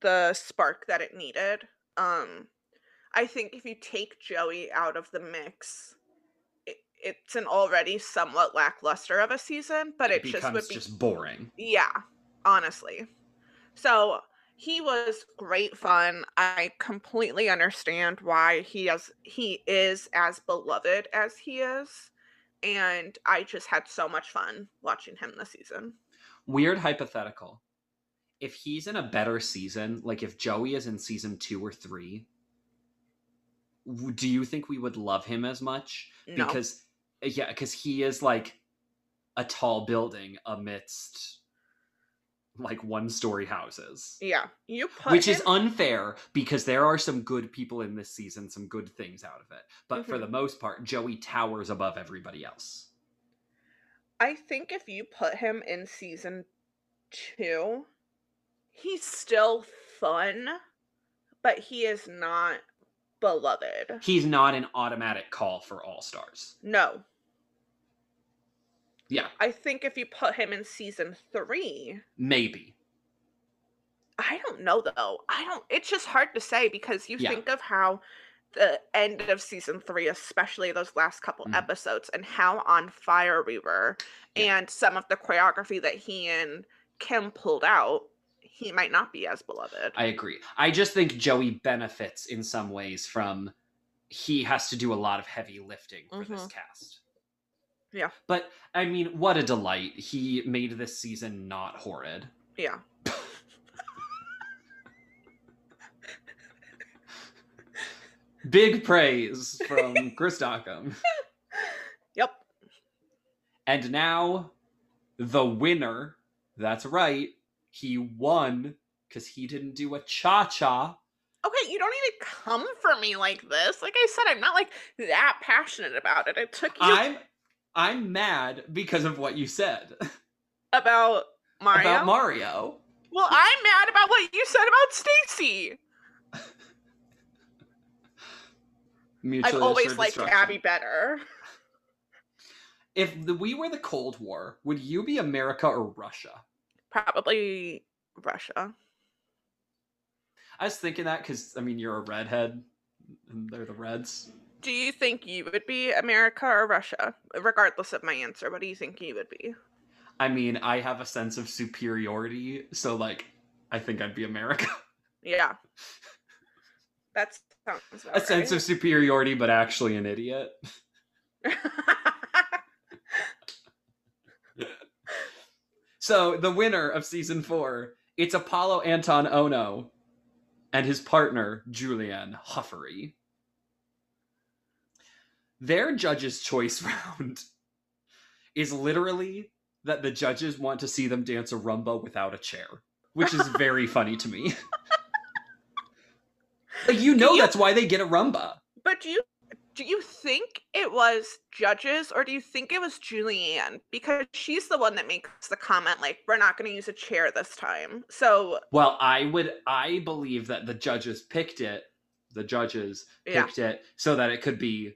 [0.00, 1.64] the spark that it needed.
[1.98, 2.46] Um,
[3.14, 5.94] I think if you take Joey out of the mix,
[6.66, 10.74] it, it's an already somewhat lackluster of a season, but it, It just would be
[10.74, 11.50] just boring.
[11.58, 11.92] yeah,
[12.46, 13.06] honestly.
[13.74, 14.20] So
[14.56, 16.24] he was great fun.
[16.36, 22.10] I completely understand why he has he is as beloved as he is.
[22.62, 25.92] And I just had so much fun watching him this season.
[26.46, 27.62] Weird hypothetical.
[28.40, 32.26] If he's in a better season, like if Joey is in season two or three,
[34.14, 36.10] do you think we would love him as much?
[36.26, 36.46] No.
[36.46, 36.84] Because
[37.22, 38.58] yeah, because he is like
[39.36, 41.40] a tall building amidst
[42.58, 44.18] like one story houses.
[44.20, 48.48] yeah, you put Which is unfair because there are some good people in this season,
[48.50, 49.62] some good things out of it.
[49.88, 50.20] But for Mhm.
[50.20, 52.88] the most part, Joey towers above everybody else.
[54.18, 56.44] I think if you put him in season
[57.10, 57.86] two,
[58.72, 59.62] he's still
[60.00, 60.48] fun,
[61.42, 62.60] but he is not
[63.20, 64.00] beloved.
[64.02, 66.56] He's not an automatic call for all stars.
[66.62, 67.02] No.
[69.08, 72.76] Yeah, I think if you put him in season three, maybe.
[74.18, 75.20] I don't know though.
[75.28, 75.64] I don't.
[75.68, 77.28] It's just hard to say because you Yeah.
[77.28, 78.00] think of how
[78.52, 81.54] the end of season three, especially those last couple Mhm.
[81.54, 83.98] episodes, and how on fire we were,
[84.34, 84.46] Yeah.
[84.46, 86.66] and some of the choreography that he and
[87.00, 88.08] Kym pulled out.
[88.38, 89.92] He might not be as beloved.
[89.94, 90.40] I agree.
[90.56, 93.52] I just think Joey benefits in some ways from
[94.08, 96.48] he has to do a lot of heavy lifting for this Mhm.
[96.48, 97.00] cast.
[97.96, 98.10] Yeah.
[98.26, 99.92] But I mean, what a delight.
[99.96, 102.26] He made this season not horrid.
[102.58, 102.76] yeah.
[108.50, 110.94] Big praise from Chris Dockham.
[112.14, 112.30] Yep.
[113.66, 114.52] And now,
[115.18, 116.16] the winner,
[116.56, 117.28] that's right,
[117.68, 118.74] he won
[119.06, 120.96] because he didn't do a cha cha.
[121.46, 123.82] Okay, you don't need to come for me like this.
[123.82, 126.38] Like I said, I'm not like that passionate about it.
[126.38, 127.18] It took you I'm
[127.76, 129.94] I'm mad because of what you said
[130.72, 131.24] about
[131.62, 131.80] Mario.
[131.82, 132.78] about Mario.
[133.12, 135.78] well, I'm mad about what you said about Stacy.
[139.44, 140.16] I've always liked.
[140.18, 141.18] Abby better.
[142.94, 146.40] If the, we were the Cold War, would you be America or Russia?
[146.90, 147.84] Probably
[148.24, 148.72] Russia.
[150.58, 152.62] I was thinking that because I mean you're a redhead,
[153.30, 154.30] and they're the Reds.
[154.66, 157.14] Do you think you would be America or Russia?
[157.40, 159.54] Regardless of my answer, what do you think you would be?
[160.18, 163.26] I mean, I have a sense of superiority, so like,
[163.70, 164.66] I think I'd be America.
[165.22, 165.54] Yeah.
[167.14, 170.50] That sounds a sense of superiority, but actually an idiot.
[175.98, 179.90] So the winner of season four, it's Apolo Anton Ohno
[180.72, 183.14] and his partner Julianne Huffery.
[185.60, 186.82] Their judges' choice
[187.18, 187.40] round
[188.54, 189.50] is literally
[189.84, 192.66] that the judges want to see them dance a rumba without a chair,
[193.14, 194.54] which is very funny to me.
[196.88, 198.54] like you know you- that's why they get a rumba.
[198.84, 199.20] But do you
[199.74, 203.80] do you think it was judges or do you think it was Julianne?
[203.90, 206.94] Because she's the one that makes the comment like we're not going to use a
[206.94, 208.02] chair this time.
[208.08, 211.82] So Well, I would I believe that the judges picked it,
[212.32, 213.44] the judges Yeah.
[213.44, 214.94] picked it so that it could be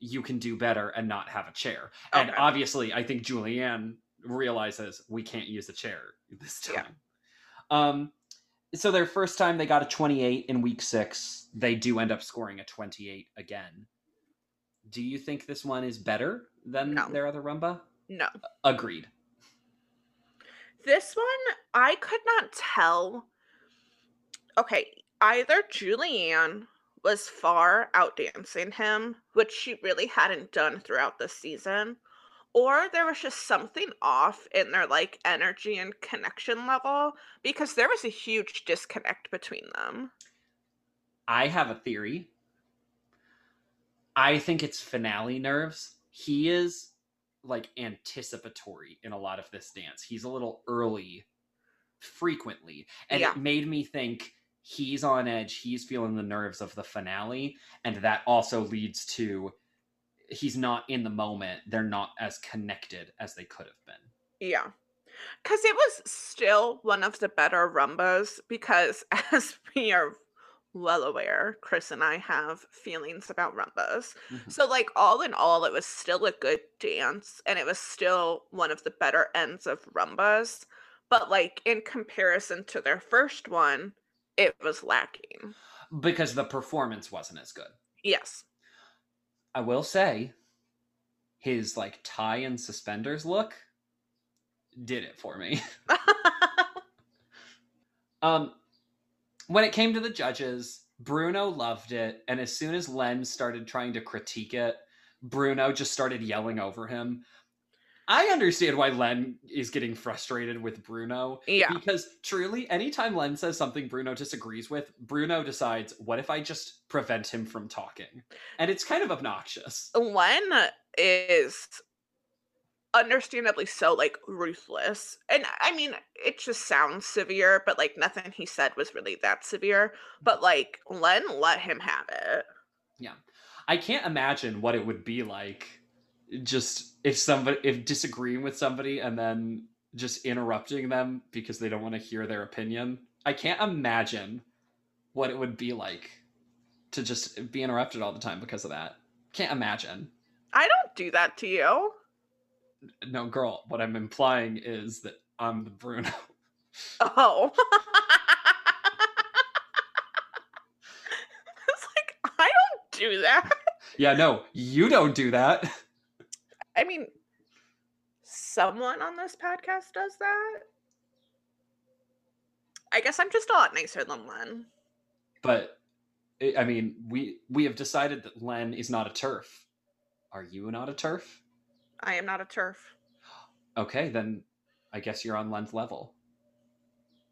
[0.00, 1.92] you can do better and not have a chair.
[2.12, 3.94] And obviously, I think Julianne
[4.24, 6.82] realizes we can't use a chair this Yeah.
[6.82, 6.96] time.
[7.70, 8.12] Um
[8.74, 12.22] so their first time they got a 28 in week 6, they do end up
[12.22, 13.86] scoring a 28 again.
[14.90, 17.08] Do you think this one is better than No.
[17.08, 17.80] their other rumba?
[18.08, 18.28] no.
[18.64, 19.08] Agreed.
[20.84, 23.26] This one I could not tell.
[24.58, 24.86] Okay,
[25.20, 26.66] either Julianne
[27.02, 31.96] was far outdancing him, which she really hadn't done throughout the season,
[32.52, 37.88] or there was just something off in their like energy and connection level because there
[37.88, 40.12] was a huge disconnect between them.
[41.28, 42.30] I have a theory.
[44.16, 45.96] I think it's finale nerves.
[46.10, 46.90] He is
[47.42, 50.02] like anticipatory in a lot of this dance.
[50.02, 51.24] He's a little early
[52.00, 52.86] frequently.
[53.08, 53.32] And Yeah.
[53.32, 54.34] it made me think
[54.70, 55.58] he's on edge.
[55.58, 57.56] He's feeling the nerves of the finale.
[57.84, 59.52] And that also leads to
[60.28, 61.60] he's not in the moment.
[61.66, 64.48] They're not as connected as they could have been.
[64.48, 64.70] Yeah.
[65.42, 70.14] Because it was still one of the better rumbas, because as we are
[70.72, 74.14] well aware, Chris and I have feelings about rumbas.
[74.30, 74.52] Mhm.
[74.52, 78.44] So, like, all in all, it was still a good dance, and it was still
[78.50, 80.64] one of the better ends of rumbas.
[81.08, 83.94] But, like, in comparison to their first one,
[84.40, 85.54] it was lacking.
[86.00, 87.66] Because the performance wasn't as good.
[88.02, 88.44] Yes.
[89.54, 90.32] I will say,
[91.38, 93.54] his like tie and suspenders look
[94.84, 95.62] did it for me.
[98.22, 98.52] Um,
[99.46, 103.66] when it came to the judges, Bruno loved it, and as soon as Len started
[103.66, 104.76] trying to critique it,
[105.22, 107.24] Bruno just started yelling over him.
[108.10, 111.42] I understand why Len is getting frustrated with Bruno.
[111.46, 111.72] Yeah.
[111.72, 116.88] Because truly, anytime Len says something Bruno disagrees with, Bruno decides, what if I just
[116.88, 118.24] prevent him from talking?
[118.58, 119.92] And it's kind of obnoxious.
[119.94, 120.42] Len
[120.98, 121.68] is
[122.92, 125.92] understandably so like ruthless and i mean
[126.26, 130.80] it just sounds severe but like nothing he said was really that severe but like
[130.90, 132.44] len let him have it
[132.98, 133.12] Yeah.
[133.68, 135.79] I can't imagine what it would be like
[136.42, 139.64] just if somebody if disagreeing with somebody and then
[139.94, 142.98] just interrupting them because they don't want to hear their opinion.
[143.26, 144.40] I can't imagine
[145.12, 146.10] what it would be like
[146.92, 148.96] to just be interrupted all the time because of that.
[149.32, 150.08] Can't imagine.
[150.52, 151.92] i don't do that to you
[153.06, 156.10] No, girl, what I'm implying is that I'm the Bruno.
[157.00, 157.50] oh
[161.68, 163.50] it's like i don't do that
[163.98, 165.70] yeah, no, you don't do that.
[166.80, 167.06] i mean
[168.22, 170.58] someone on this podcast does that
[172.92, 174.66] i guess i'm just a lot nicer than len
[175.42, 175.76] But
[176.58, 179.66] I- mean, we we have decided that Len is not a turf.
[180.32, 181.42] Are you not a turf?
[182.02, 182.78] i am not a turf
[183.76, 184.42] Okay, then
[184.92, 186.14] I guess you're on Len's level.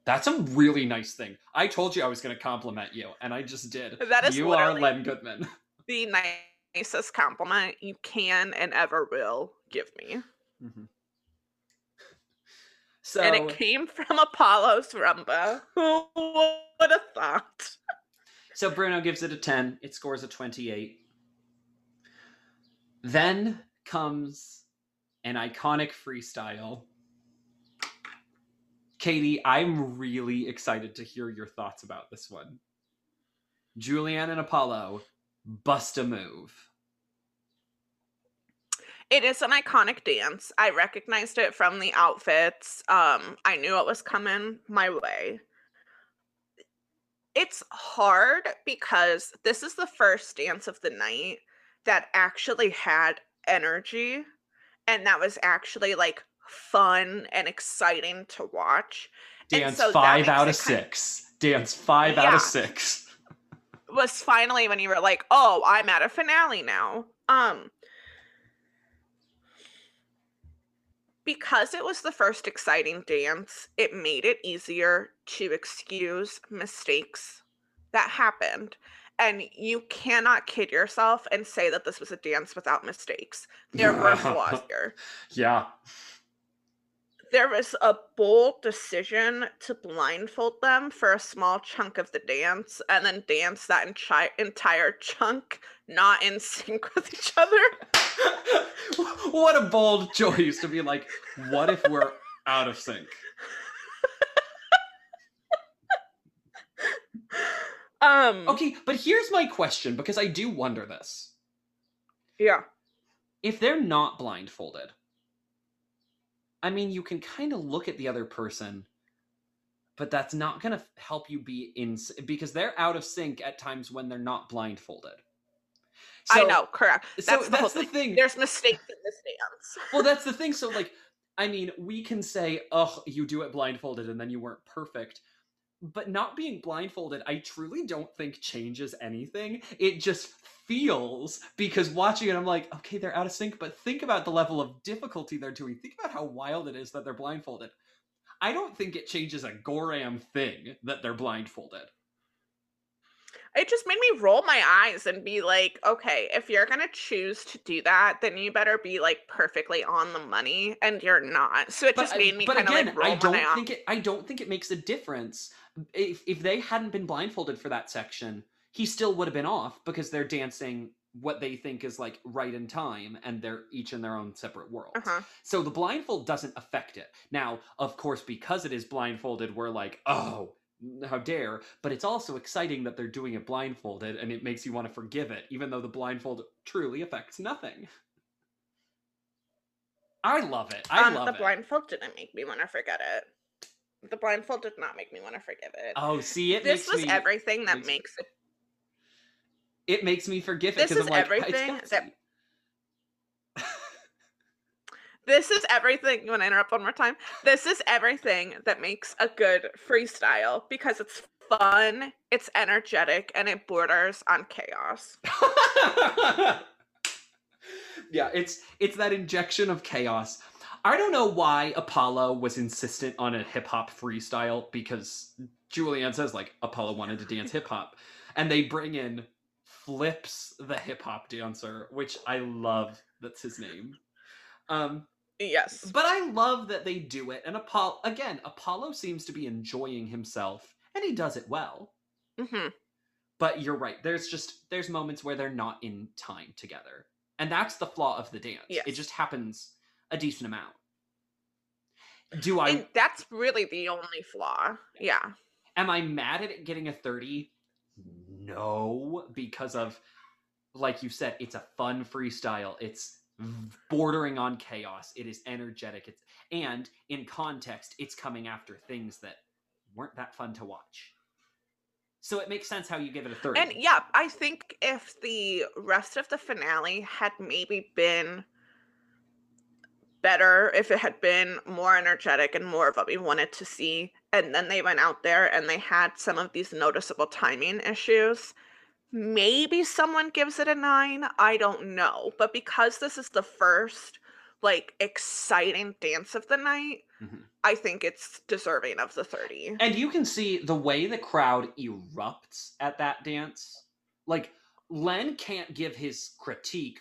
[0.04, 1.36] That's a really nice thing.
[1.54, 3.98] I told you I was going to compliment you, and I just did.
[4.08, 5.48] That is you are Len Goodman.
[5.88, 6.06] the
[6.78, 10.18] nicest compliment you can and ever will give me.
[13.02, 15.62] So and it came from Apolo's rumba.
[15.74, 17.70] Who would have thought?
[18.54, 19.78] So Bruno gives it a 10.
[19.82, 20.98] It scores a 28.
[23.02, 24.64] Then comes
[25.24, 26.82] an iconic freestyle.
[28.98, 32.58] Katie, I'm really excited to hear your thoughts about this one.
[33.78, 35.00] Julianne and Apolo
[35.64, 36.52] bust a move.
[39.10, 40.52] It is an iconic dance.
[40.58, 42.82] I recognized it from the outfits.
[42.88, 45.40] Um, I knew it was coming my way.
[47.34, 51.38] It's hard because this is the first dance of the night
[51.84, 54.24] that actually had energy
[54.88, 59.08] and that was actually like fun and exciting to watch.
[59.48, 61.32] Dance so five out of it kind- six.
[61.38, 63.06] Dance five out of six.
[63.94, 67.70] was finally when you were like, "Oh, I'm at a finale now." Um
[71.28, 77.42] because it was the first exciting dance, it made it easier to excuse mistakes
[77.92, 78.78] that happened.
[79.18, 83.46] And you cannot kid yourself and say that this was a dance without mistakes.
[83.74, 84.94] There were flaws here.
[85.32, 85.66] Yeah.
[87.30, 92.80] There was a bold decision to blindfold them for a small chunk of the dance
[92.88, 97.56] and then dance that entire entire chunk not in sync with each other.
[99.30, 101.06] what a bold choice to be like,
[101.50, 102.12] what if we're
[102.46, 103.06] out of sync?
[108.00, 111.32] Um Okay, but here's my question because I do wonder this.
[112.38, 112.60] yeah.
[113.42, 114.90] If they're not blindfolded,
[116.62, 118.84] I mean, you can kind of look at the other person,
[119.96, 123.58] but that's not going to help you be in because they're out of sync at
[123.58, 125.12] times when they're not blindfolded.
[126.30, 127.06] I know, correct.
[127.20, 127.88] So That's, the, whole that's the thing.
[127.90, 128.14] thing.
[128.14, 129.78] There's mistakes in this dance.
[129.92, 130.52] well, that's the thing.
[130.52, 130.92] So, like,
[131.38, 135.20] I mean, we can say, "Oh, you do it blindfolded, and then you weren't perfect,"
[135.82, 139.62] but not being blindfolded, I truly don't think changes anything.
[139.78, 140.28] It just
[140.66, 144.30] feels because watching it, I'm like, okay, they're out of sync, but think about the
[144.30, 145.76] level of difficulty they're doing.
[145.76, 147.70] Think about how wild it is that they're blindfolded.
[148.40, 151.88] I don't think it changes a goram thing that they're blindfolded.
[153.56, 157.44] It just made me roll my eyes and be like, okay, if you're gonna choose
[157.46, 161.72] to do that, then you better be like perfectly on the money, and you're not.
[161.72, 163.54] So it just I- made me but kind of like roll I don't my eyes.
[163.54, 163.84] think it.
[163.88, 165.50] I don't think it makes a difference.
[165.92, 169.84] If if they hadn't been blindfolded for that section, he still would have been off
[169.84, 170.90] because they're dancing
[171.20, 174.70] what they think is like right in time, and they're each in their own separate
[174.70, 174.92] world.
[174.96, 175.20] Uh-huh.
[175.42, 177.08] So the blindfold doesn't affect it.
[177.32, 180.52] Now, of course, because it is blindfolded, we're like, oh,
[181.08, 181.62] how dare!
[181.82, 184.92] But it's also exciting that they're doing it blindfolded, and it makes you want to
[184.92, 187.88] forgive it, even though the blindfold truly affects nothing.
[190.24, 190.86] I love it.
[190.90, 191.38] I um, love the it.
[191.38, 193.24] blindfold didn't make me want to forget it.
[194.10, 195.94] The blindfold did not make me want to forgive it.
[195.96, 198.26] Oh, see, it this makes was me, everything that makes makes it.
[199.86, 202.12] It makes me forgive it This is like, everything that-
[205.28, 206.24] This is everything.
[206.24, 207.14] You want to interrupt one more time?
[207.44, 211.20] This is everything that makes a good freestyle because it's
[211.50, 215.18] fun, it's energetic, and it borders on chaos.
[218.10, 220.38] yeah, it's it's that injection of chaos.
[220.82, 225.32] I don't know why Apolo was insistent on a hip hop freestyle because
[225.70, 227.96] Julianne says like Apolo wanted to dance hip hop,
[228.34, 229.24] and they bring in
[229.62, 232.98] Flips the hip hop dancer, which I love.
[233.20, 233.94] That's his name.
[234.70, 235.06] Um,
[235.38, 235.84] Yes.
[235.92, 237.42] But I love that they do it.
[237.46, 241.92] And Apolo, again, Apolo seems to be enjoying himself, and he does it well.
[242.40, 242.68] hmm
[243.38, 244.02] But you're right.
[244.02, 247.06] There's just there's moments where they're not in time together,
[247.38, 248.64] and that's the flaw of the dance.
[248.68, 249.72] It just happens
[250.10, 250.74] a decent amount.
[252.40, 252.68] Do I?
[252.70, 254.76] And that's really the only flaw.
[255.00, 255.32] Yeah.
[255.76, 257.52] am I mad at it getting a thirty?
[258.28, 259.98] No, because of
[260.74, 262.74] like you said, it's a fun freestyle.
[262.80, 263.18] It's
[263.90, 265.12] bordering on chaos.
[265.16, 266.08] It is energetic.
[266.08, 269.36] It's and in context, it's coming after things that
[269.94, 271.14] weren't that fun to watch.
[272.20, 273.60] So it makes sense how you give it a 30.
[273.60, 278.44] And yeah, I think if the rest of the finale had maybe been
[280.20, 284.12] better, if it had been more energetic and more of what we wanted to see,
[284.32, 288.52] and then they went out there and they had some of these noticeable timing issues,
[289.12, 291.24] maybe someone gives it a nine.
[291.38, 292.32] I don't know.
[292.38, 294.18] But because this is the first
[294.62, 297.44] like exciting dance of the night, Mhm.
[297.64, 299.76] I think it's deserving of the 30.
[299.80, 303.84] And you can see the way the crowd erupts at that dance.
[304.26, 304.52] Like
[304.90, 306.98] Len can't give his critique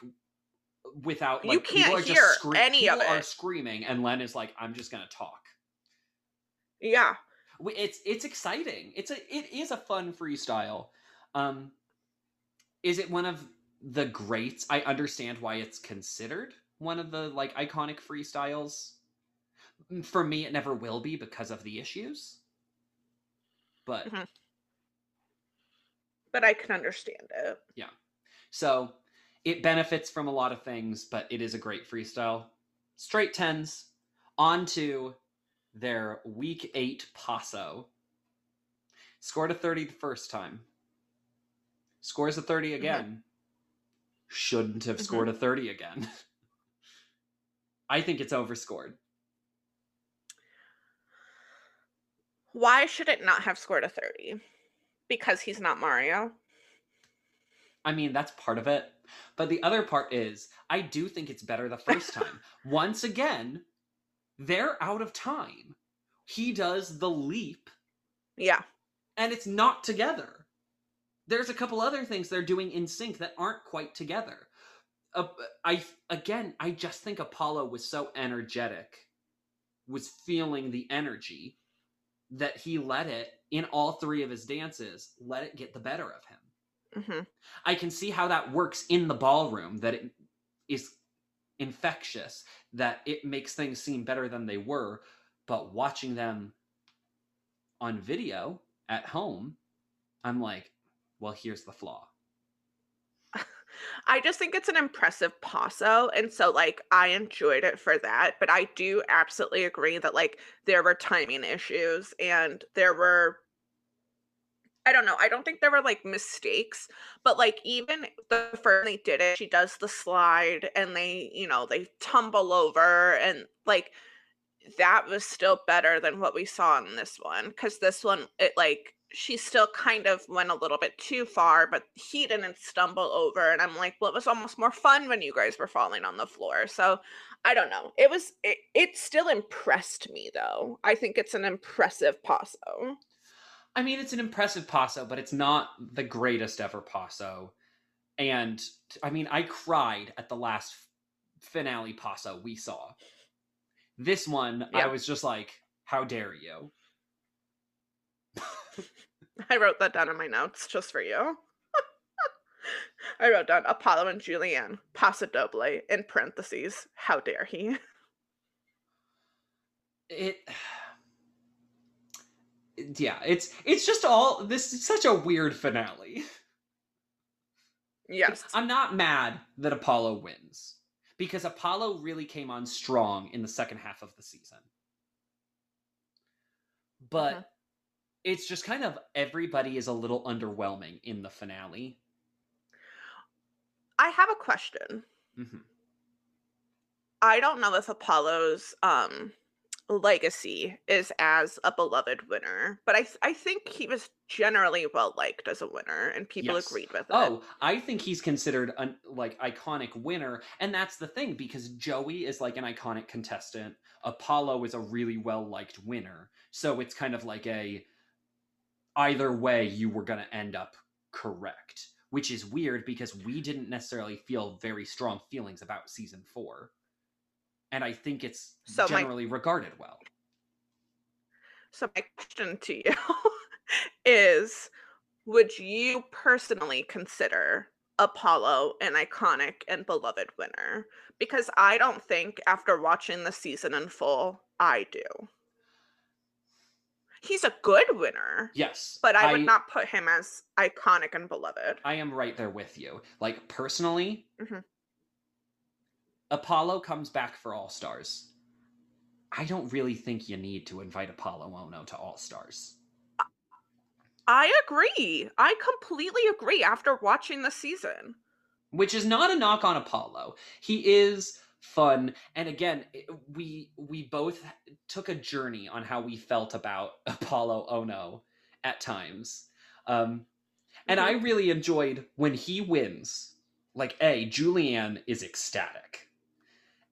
[1.03, 4.53] without like You can't hear scre- any of people are screaming, and Len is like,
[4.57, 5.47] "I'm just gonna talk."
[6.79, 7.15] Yeah.
[7.75, 8.93] It's it's exciting.
[8.95, 10.89] It's a it is a fun freestyle.
[11.33, 11.71] Um
[12.83, 13.47] is it one of
[13.81, 14.65] the greats?
[14.69, 18.93] I understand why it's considered one of the like iconic freestyles.
[20.03, 22.39] For me it never will be because of the issues.
[23.85, 24.27] But Mhm.
[26.31, 27.59] But I can understand it.
[27.75, 27.89] Yeah.
[28.51, 28.93] So
[29.43, 32.45] it benefits from a lot of things, but it is a great freestyle.
[32.95, 33.85] Straight tens
[34.37, 35.15] on to
[35.73, 37.87] their week eight paso.
[39.19, 40.61] Scored a 30 the first time.
[42.07, 43.21] Scores a 30 again.
[44.29, 45.03] Shouldn't have Mhm.
[45.03, 46.09] scored a 30 again.
[47.89, 48.97] I think it's overscored.
[52.53, 54.39] Why should it not have scored a 30?
[55.09, 56.31] Because he's not Mario.
[57.83, 58.89] I mean, that's part of it.
[59.35, 62.39] But the other part is, I do think it's better the first time.
[62.63, 63.65] Once again,
[64.39, 65.75] they're out of time.
[66.23, 67.69] He does the leap,
[68.37, 68.63] Yeah.
[69.17, 70.36] and it's not together.
[71.27, 74.47] There's a couple other things they're doing in sync that aren't quite together.
[75.15, 75.27] Uh,
[75.65, 79.07] I again, I just think Apolo was so energetic,
[79.87, 81.57] was feeling the energy
[82.31, 86.11] that he let it in all three of his dances, let it get the better
[86.11, 86.39] of him.
[87.05, 87.21] hmm
[87.65, 90.11] I can see how that works in the ballroom, that it
[90.67, 90.95] is
[91.59, 95.01] infectious, that it makes things seem better than they were.
[95.47, 96.53] But watching them
[97.81, 99.57] on video at home,
[100.23, 100.71] I'm like,
[101.19, 102.07] well, here's the flaw.
[104.07, 106.09] I just think it's an impressive paso.
[106.09, 108.35] And so, like, I enjoyed it for that.
[108.39, 113.37] But I do absolutely agree that, like, there were timing issues and there were,
[114.85, 116.87] I don't know, I don't think there were like mistakes,
[117.23, 121.47] but like, even the first they did it, she does the slide and they, you
[121.47, 123.91] know, they tumble over and like,
[124.77, 128.53] that was still better than what we saw in this one because this one it
[128.57, 133.11] like she still kind of went a little bit too far but he didn't stumble
[133.11, 136.05] over and i'm like well it was almost more fun when you guys were falling
[136.05, 136.99] on the floor so
[137.43, 141.45] i don't know it was it, it still impressed me though i think it's an
[141.45, 142.97] impressive paso.
[143.77, 147.53] I mean, it's an impressive paso, but it's not the greatest ever paso.
[148.17, 148.59] And
[149.03, 150.75] I mean, I cried at the last
[151.39, 152.89] finale paso we saw.
[153.99, 155.51] This one, I was just like,
[155.85, 156.71] how dare you?
[159.49, 161.37] i wrote that down in my notes just for you.
[163.19, 166.87] I wrote down apolo and julianne paso doble in parentheses.
[166.95, 167.77] How dare he?
[170.09, 170.37] It
[172.97, 176.23] yeah it's it's just all this is such a weird finale.
[178.09, 178.43] Yes.
[178.53, 180.75] I'm not mad that apolo wins
[181.17, 184.59] because apolo really came on strong in the second half of the season.
[187.09, 187.45] But Mhm.
[188.27, 191.99] It's just kind of everybody is a little underwhelming in the finale
[193.99, 195.05] i have a question
[195.37, 195.63] Mhm.
[197.21, 199.33] I don't know if Apolo's um
[199.89, 205.47] legacy is as a beloved winner, but I I think he was generally well liked
[205.47, 206.55] as a winner, and people Yes.
[206.55, 207.13] agreed with it.
[207.13, 212.25] Oh, I think he's considered an like iconic winner, and that's the thing because Joey
[212.25, 213.77] is like an iconic contestant.
[214.05, 217.85] Apolo is a really well liked winner, so it's kind of like a
[218.97, 220.75] either way you were going to end up
[221.13, 226.71] correct, which is weird because we didn't necessarily feel very strong feelings about season four,
[227.71, 229.99] and I think it's So my- generally regarded well.
[231.71, 232.95] So my question to you
[234.05, 234.69] is:
[235.25, 237.67] Would you personally consider
[237.99, 240.87] Apolo an iconic and beloved winner?
[241.19, 245.01] Because I don't think, after watching the season in full, I do.
[247.21, 251.79] He's a good winner, Yes, but I would not put him as iconic and beloved.
[251.83, 253.01] I am right there with you.
[253.19, 254.63] Like personally, Mhm.
[256.31, 258.33] Apolo comes back for All Stars.
[259.31, 262.75] I don't really think you need to invite Apolo Ohno to All Stars.
[264.27, 265.29] I agree.
[265.37, 268.15] I completely agree after watching the season.
[268.71, 270.37] Which is not a knock on Apolo.
[270.59, 271.39] He is
[271.73, 272.85] fun and again
[273.33, 274.43] we we both
[274.87, 278.21] took a journey on how we felt about Apolo Ohno
[278.63, 279.49] at times.
[279.85, 280.25] Um
[280.87, 283.35] and I really enjoyed when he wins.
[283.75, 286.09] Like A, Julianne is ecstatic.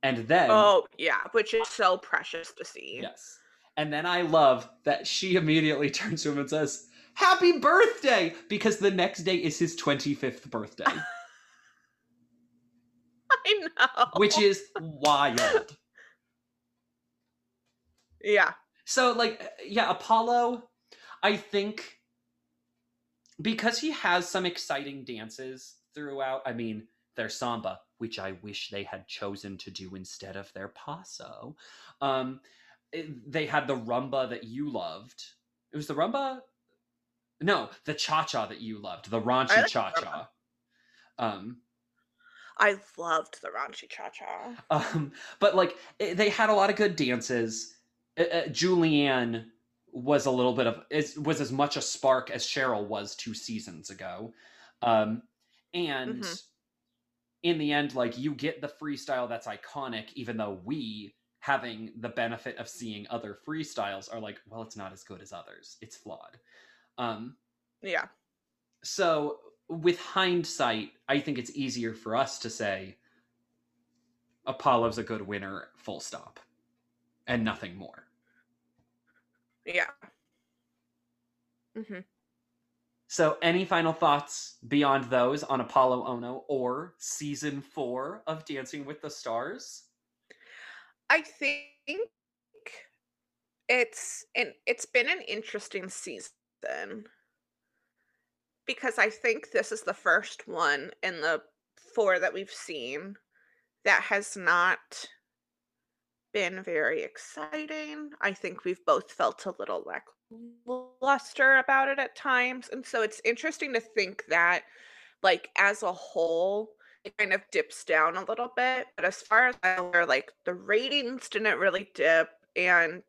[0.04, 3.00] And then Oh, yeah, which is so precious to see.
[3.02, 3.40] Yes.
[3.78, 8.34] And then I love that she immediately turns to him and says, Happy birthday!
[8.50, 10.84] Because the next day is his 25th birthday,
[13.78, 14.06] I know.
[14.16, 15.76] which is wild.
[18.24, 18.54] yeah.
[18.86, 20.64] So like yeah, Apolo
[21.24, 22.00] I think
[23.42, 26.42] because he has some exciting dances throughout.
[26.46, 30.70] I mean, their samba, which I wish they had chosen to do instead of their
[30.70, 31.56] paso.
[32.02, 32.42] Um,
[32.92, 35.24] it- they had the rumba that you loved.
[35.74, 36.40] It was the rumba.
[37.42, 40.30] No, the cha cha that you loved, the raunchy cha cha.
[41.18, 41.58] Um,
[42.58, 44.66] I loved the raunchy cha cha.
[44.70, 47.76] um, but like it, they had a lot of good dances.
[48.18, 49.48] Uh, uh, Julianne
[49.92, 53.34] was a little bit of is, was as much a spark as Cheryl was two
[53.34, 54.34] seasons ago,
[54.82, 55.24] um,
[55.74, 56.40] and Mhm.
[57.44, 62.10] in the end, like you get the freestyle that's iconic, even though we having the
[62.10, 65.78] benefit of seeing other freestyles are like, well, it's not as good as others.
[65.82, 66.40] It's flawed.
[66.98, 67.38] Um,
[67.82, 68.08] Yeah.
[68.84, 72.98] so with hindsight, I think it's easier for us to say
[74.48, 76.40] Apolo's a good winner, full stop,
[77.28, 78.08] and nothing more.
[79.66, 79.90] Yeah.
[81.76, 82.06] hmm
[83.08, 89.02] So, any final thoughts beyond those on Apolo Ohno or season four of Dancing with
[89.02, 89.90] the Stars?
[91.10, 91.66] I think
[93.68, 97.08] it's and it's been an interesting season
[98.66, 101.42] because I think this is the first one in the
[101.94, 103.16] four that we've seen
[103.84, 105.08] that has not
[106.34, 108.10] been very exciting.
[108.22, 109.86] I think we've both felt a little
[110.68, 112.70] lackluster about it at times.
[112.72, 114.64] And so it's interesting to think that,
[115.24, 116.72] like, as a whole,
[117.06, 118.88] it kind of dips down a little bit.
[118.98, 123.04] But as far as I'm aware, like, the ratings didn't really dip and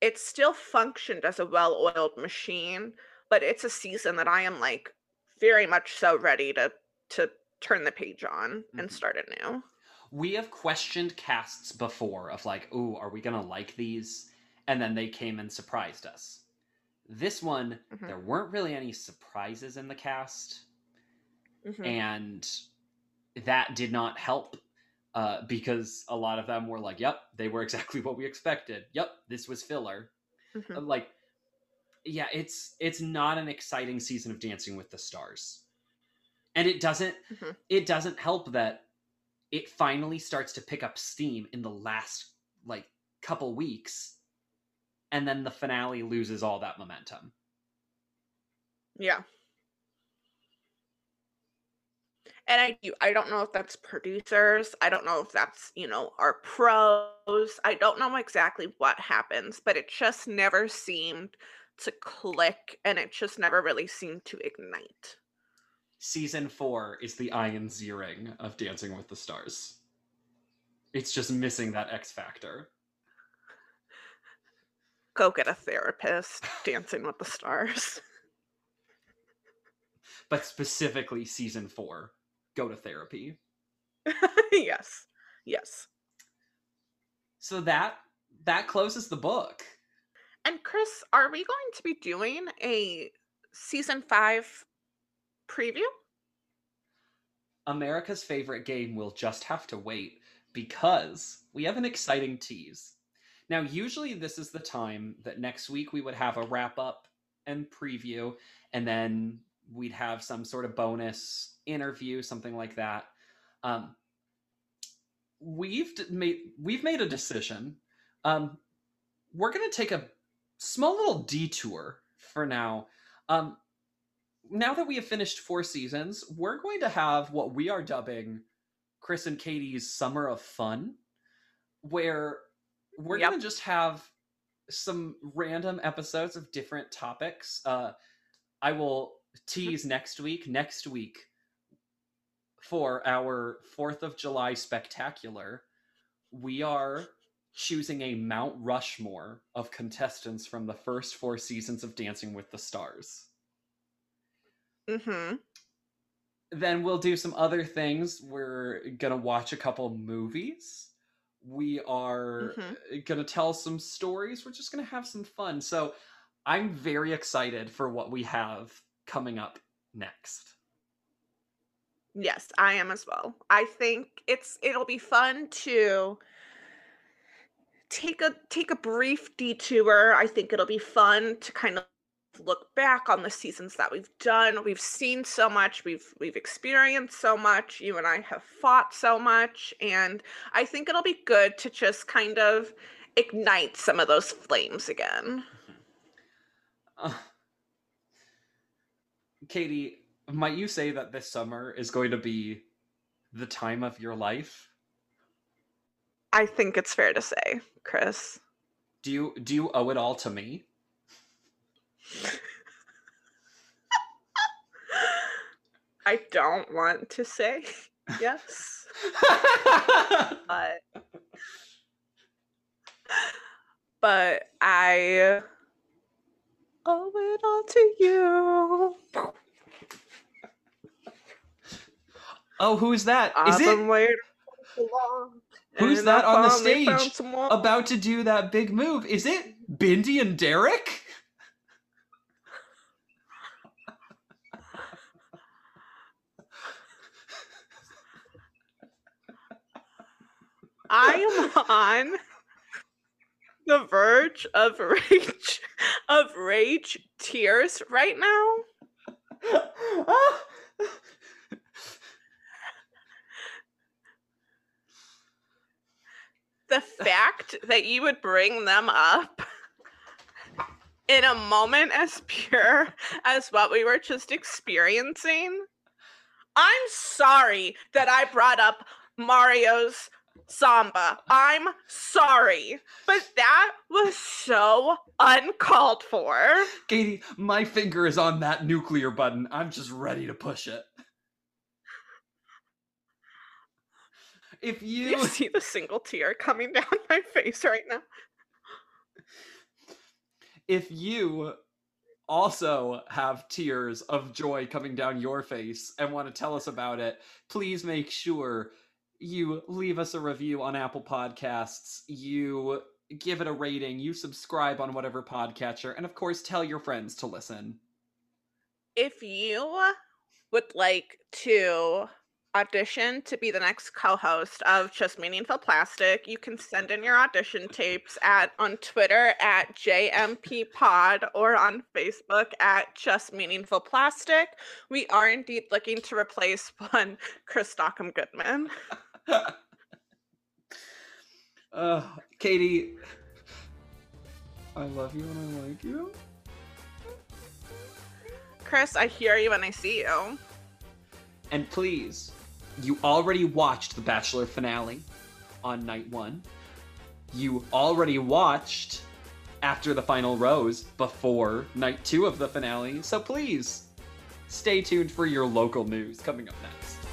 [0.00, 2.92] it still functioned as a well oiled machine.
[3.30, 4.94] But it's a season that I am, like,
[5.40, 6.72] very much so ready to
[7.10, 8.92] to turn the page on and Mhm.
[8.92, 9.62] start anew.
[10.10, 14.30] We have questioned casts before of like, ooh, are we gonna like these?
[14.66, 16.46] And then they came and surprised us.
[17.06, 18.08] This one, Mhm.
[18.08, 20.66] there weren't really any surprises in the cast.
[21.64, 21.94] Mhm.
[22.02, 22.50] and
[23.44, 24.56] that did not help
[25.14, 28.86] uh, because a lot of them were like, "Yep, they were exactly what we expected.
[28.92, 30.12] Yep, this was filler."
[30.54, 30.76] Mhm.
[30.76, 31.13] Uh, Like,
[32.04, 35.64] yeah, it's it's not an exciting season of Dancing with the Stars,
[36.54, 37.56] and it doesn't Mhm.
[37.68, 38.88] it doesn't help that
[39.52, 42.32] it finally starts to pick up steam in the last
[42.64, 42.88] like
[43.22, 44.18] couple weeks,
[45.12, 47.34] and then the finale loses all that momentum.
[48.98, 49.24] Yeah.
[52.46, 54.74] And I do I don't know if that's producers.
[54.80, 57.60] I don't know if that's, you know, our pros.
[57.64, 61.36] I don't know exactly what happens, but it just never seemed
[61.78, 65.16] to click and it just never really seemed to ignite.
[65.98, 69.78] season four is the Ian Ziering of Dancing with the Stars.
[70.92, 72.68] It's just missing that X factor.
[75.16, 78.00] Go get a therapist, dancing with the stars.
[80.30, 82.12] But specifically season four,
[82.56, 83.38] go to therapy.
[84.52, 85.06] yes.
[85.44, 85.86] Yes.
[87.38, 87.96] So that
[88.44, 89.62] that closes the book.
[90.44, 93.10] And Chris, are we going to be doing a
[93.52, 94.64] season 5
[95.48, 95.82] preview?
[97.66, 100.20] America's favorite game will just have to wait
[100.52, 102.92] because we have an exciting tease.
[103.48, 107.08] Now, usually this is the time that next week we would have a wrap up
[107.46, 108.34] and preview,
[108.72, 109.38] and then
[109.72, 113.06] we'd have some sort of bonus interview, something like that.
[113.62, 113.94] Um,
[115.40, 117.76] we've made we've made a decision.
[118.24, 118.58] Um,
[119.34, 120.06] we're gonna take a
[120.64, 122.86] small little detour for now.
[123.28, 123.56] Um,
[124.50, 128.40] now that we have finished four seasons, we're going to have what we are dubbing
[129.00, 130.94] Chris and Katie's Summer of Fun,
[131.82, 132.38] where
[132.98, 133.30] we're Yep.
[133.30, 134.08] going to just have
[134.70, 137.60] some random episodes of different topics.
[137.66, 137.92] Uh,
[138.62, 140.46] I will tease next week.
[140.46, 141.18] Next week,
[142.62, 145.64] for our 4th of July spectacular,
[146.30, 147.06] we are
[147.54, 152.58] choosing a Mount Rushmore of contestants from the first four seasons of Dancing with the
[152.58, 153.28] Stars
[154.88, 155.38] Mhm.
[156.50, 158.20] then we'll do some other things.
[158.22, 160.92] We're gonna watch a couple movies.
[161.42, 162.76] We are Mhm.
[163.04, 164.44] gonna tell some stories.
[164.44, 165.60] We're just gonna have some fun.
[165.60, 165.94] So
[166.46, 169.58] I'm very excited for what we have coming up
[169.92, 170.56] next.
[172.14, 173.36] Yes, I am as well.
[173.50, 176.18] I think it's it'll be fun to
[177.90, 180.14] take a take a brief detour.
[180.14, 181.84] I think it'll be fun to kind of
[182.44, 184.64] look back on the seasons that we've done.
[184.64, 187.80] We've seen so much, we've we've experienced so much.
[187.80, 190.22] You and I have fought so much and
[190.52, 192.72] I think it'll be good to just kind of
[193.16, 195.44] ignite some of those flames again.
[196.98, 197.12] Uh,
[199.48, 202.62] Katie, might you say that this summer is going to be
[203.32, 204.70] the time of your life?
[206.34, 208.40] I think it's fair to say, Chris.
[209.04, 210.64] Do you do you owe it all to me?
[216.04, 217.62] I don't want to say
[218.20, 218.84] yes,
[220.48, 220.80] but
[224.00, 225.40] but I
[226.84, 228.96] owe it all to you.
[232.58, 233.32] oh, who's that?
[233.46, 233.78] Is it
[235.76, 237.20] been waiting so long, Who's and I that on the stage
[237.50, 239.06] about to do that big move?
[239.06, 241.02] Is it Bindi and Derek?
[250.90, 252.18] I am on
[253.66, 255.60] the verge of rage
[256.08, 258.56] of rage tears right now.
[260.06, 260.40] Ah!
[266.68, 269.42] The fact that you would bring them up
[271.08, 272.88] in a moment as pure
[273.24, 275.64] as what we were just experiencing.
[276.56, 278.86] I'm sorry that I brought up
[279.18, 280.08] Mario's
[280.46, 281.18] Samba.
[281.28, 286.36] I'm sorry, but that was so uncalled for.
[286.88, 289.48] Katie, my finger is on that nuclear button.
[289.50, 290.84] I'm just ready to push it.
[294.64, 298.02] If you you see the single tear coming down my face right now?
[300.68, 301.52] if you
[302.26, 306.98] also have tears of joy coming down your face and want to tell us about
[306.98, 307.18] it,
[307.50, 308.70] please make sure
[309.18, 312.80] you leave us a review on Apple Podcasts, you
[313.18, 317.14] give it a rating, you subscribe on whatever podcatcher, and of course tell your friends
[317.16, 317.78] to listen.
[318.96, 319.92] If you
[320.50, 322.08] would like to
[322.54, 327.16] audition to be the next co-host of Just Meaningful Plastic, you can send in your
[327.16, 334.48] audition tapes at on Twitter at JMP Pod or on Facebook at Just Meaningful Plastic.
[334.88, 338.68] We are indeed looking to replace one Chris Stockham Goodman.
[341.72, 342.02] uh,
[342.38, 342.94] Katie,
[344.76, 346.12] I love you and I like you.
[348.64, 350.38] Chris, I hear you and I see you.
[351.50, 352.32] And please,
[352.82, 355.00] you already watched the Bachelor finale
[355.62, 356.42] on night one.
[357.32, 359.02] You already watched
[359.62, 363.02] After the Final Rose before night two of the finale.
[363.02, 363.84] So please,
[364.48, 367.03] stay tuned for your local news coming up next.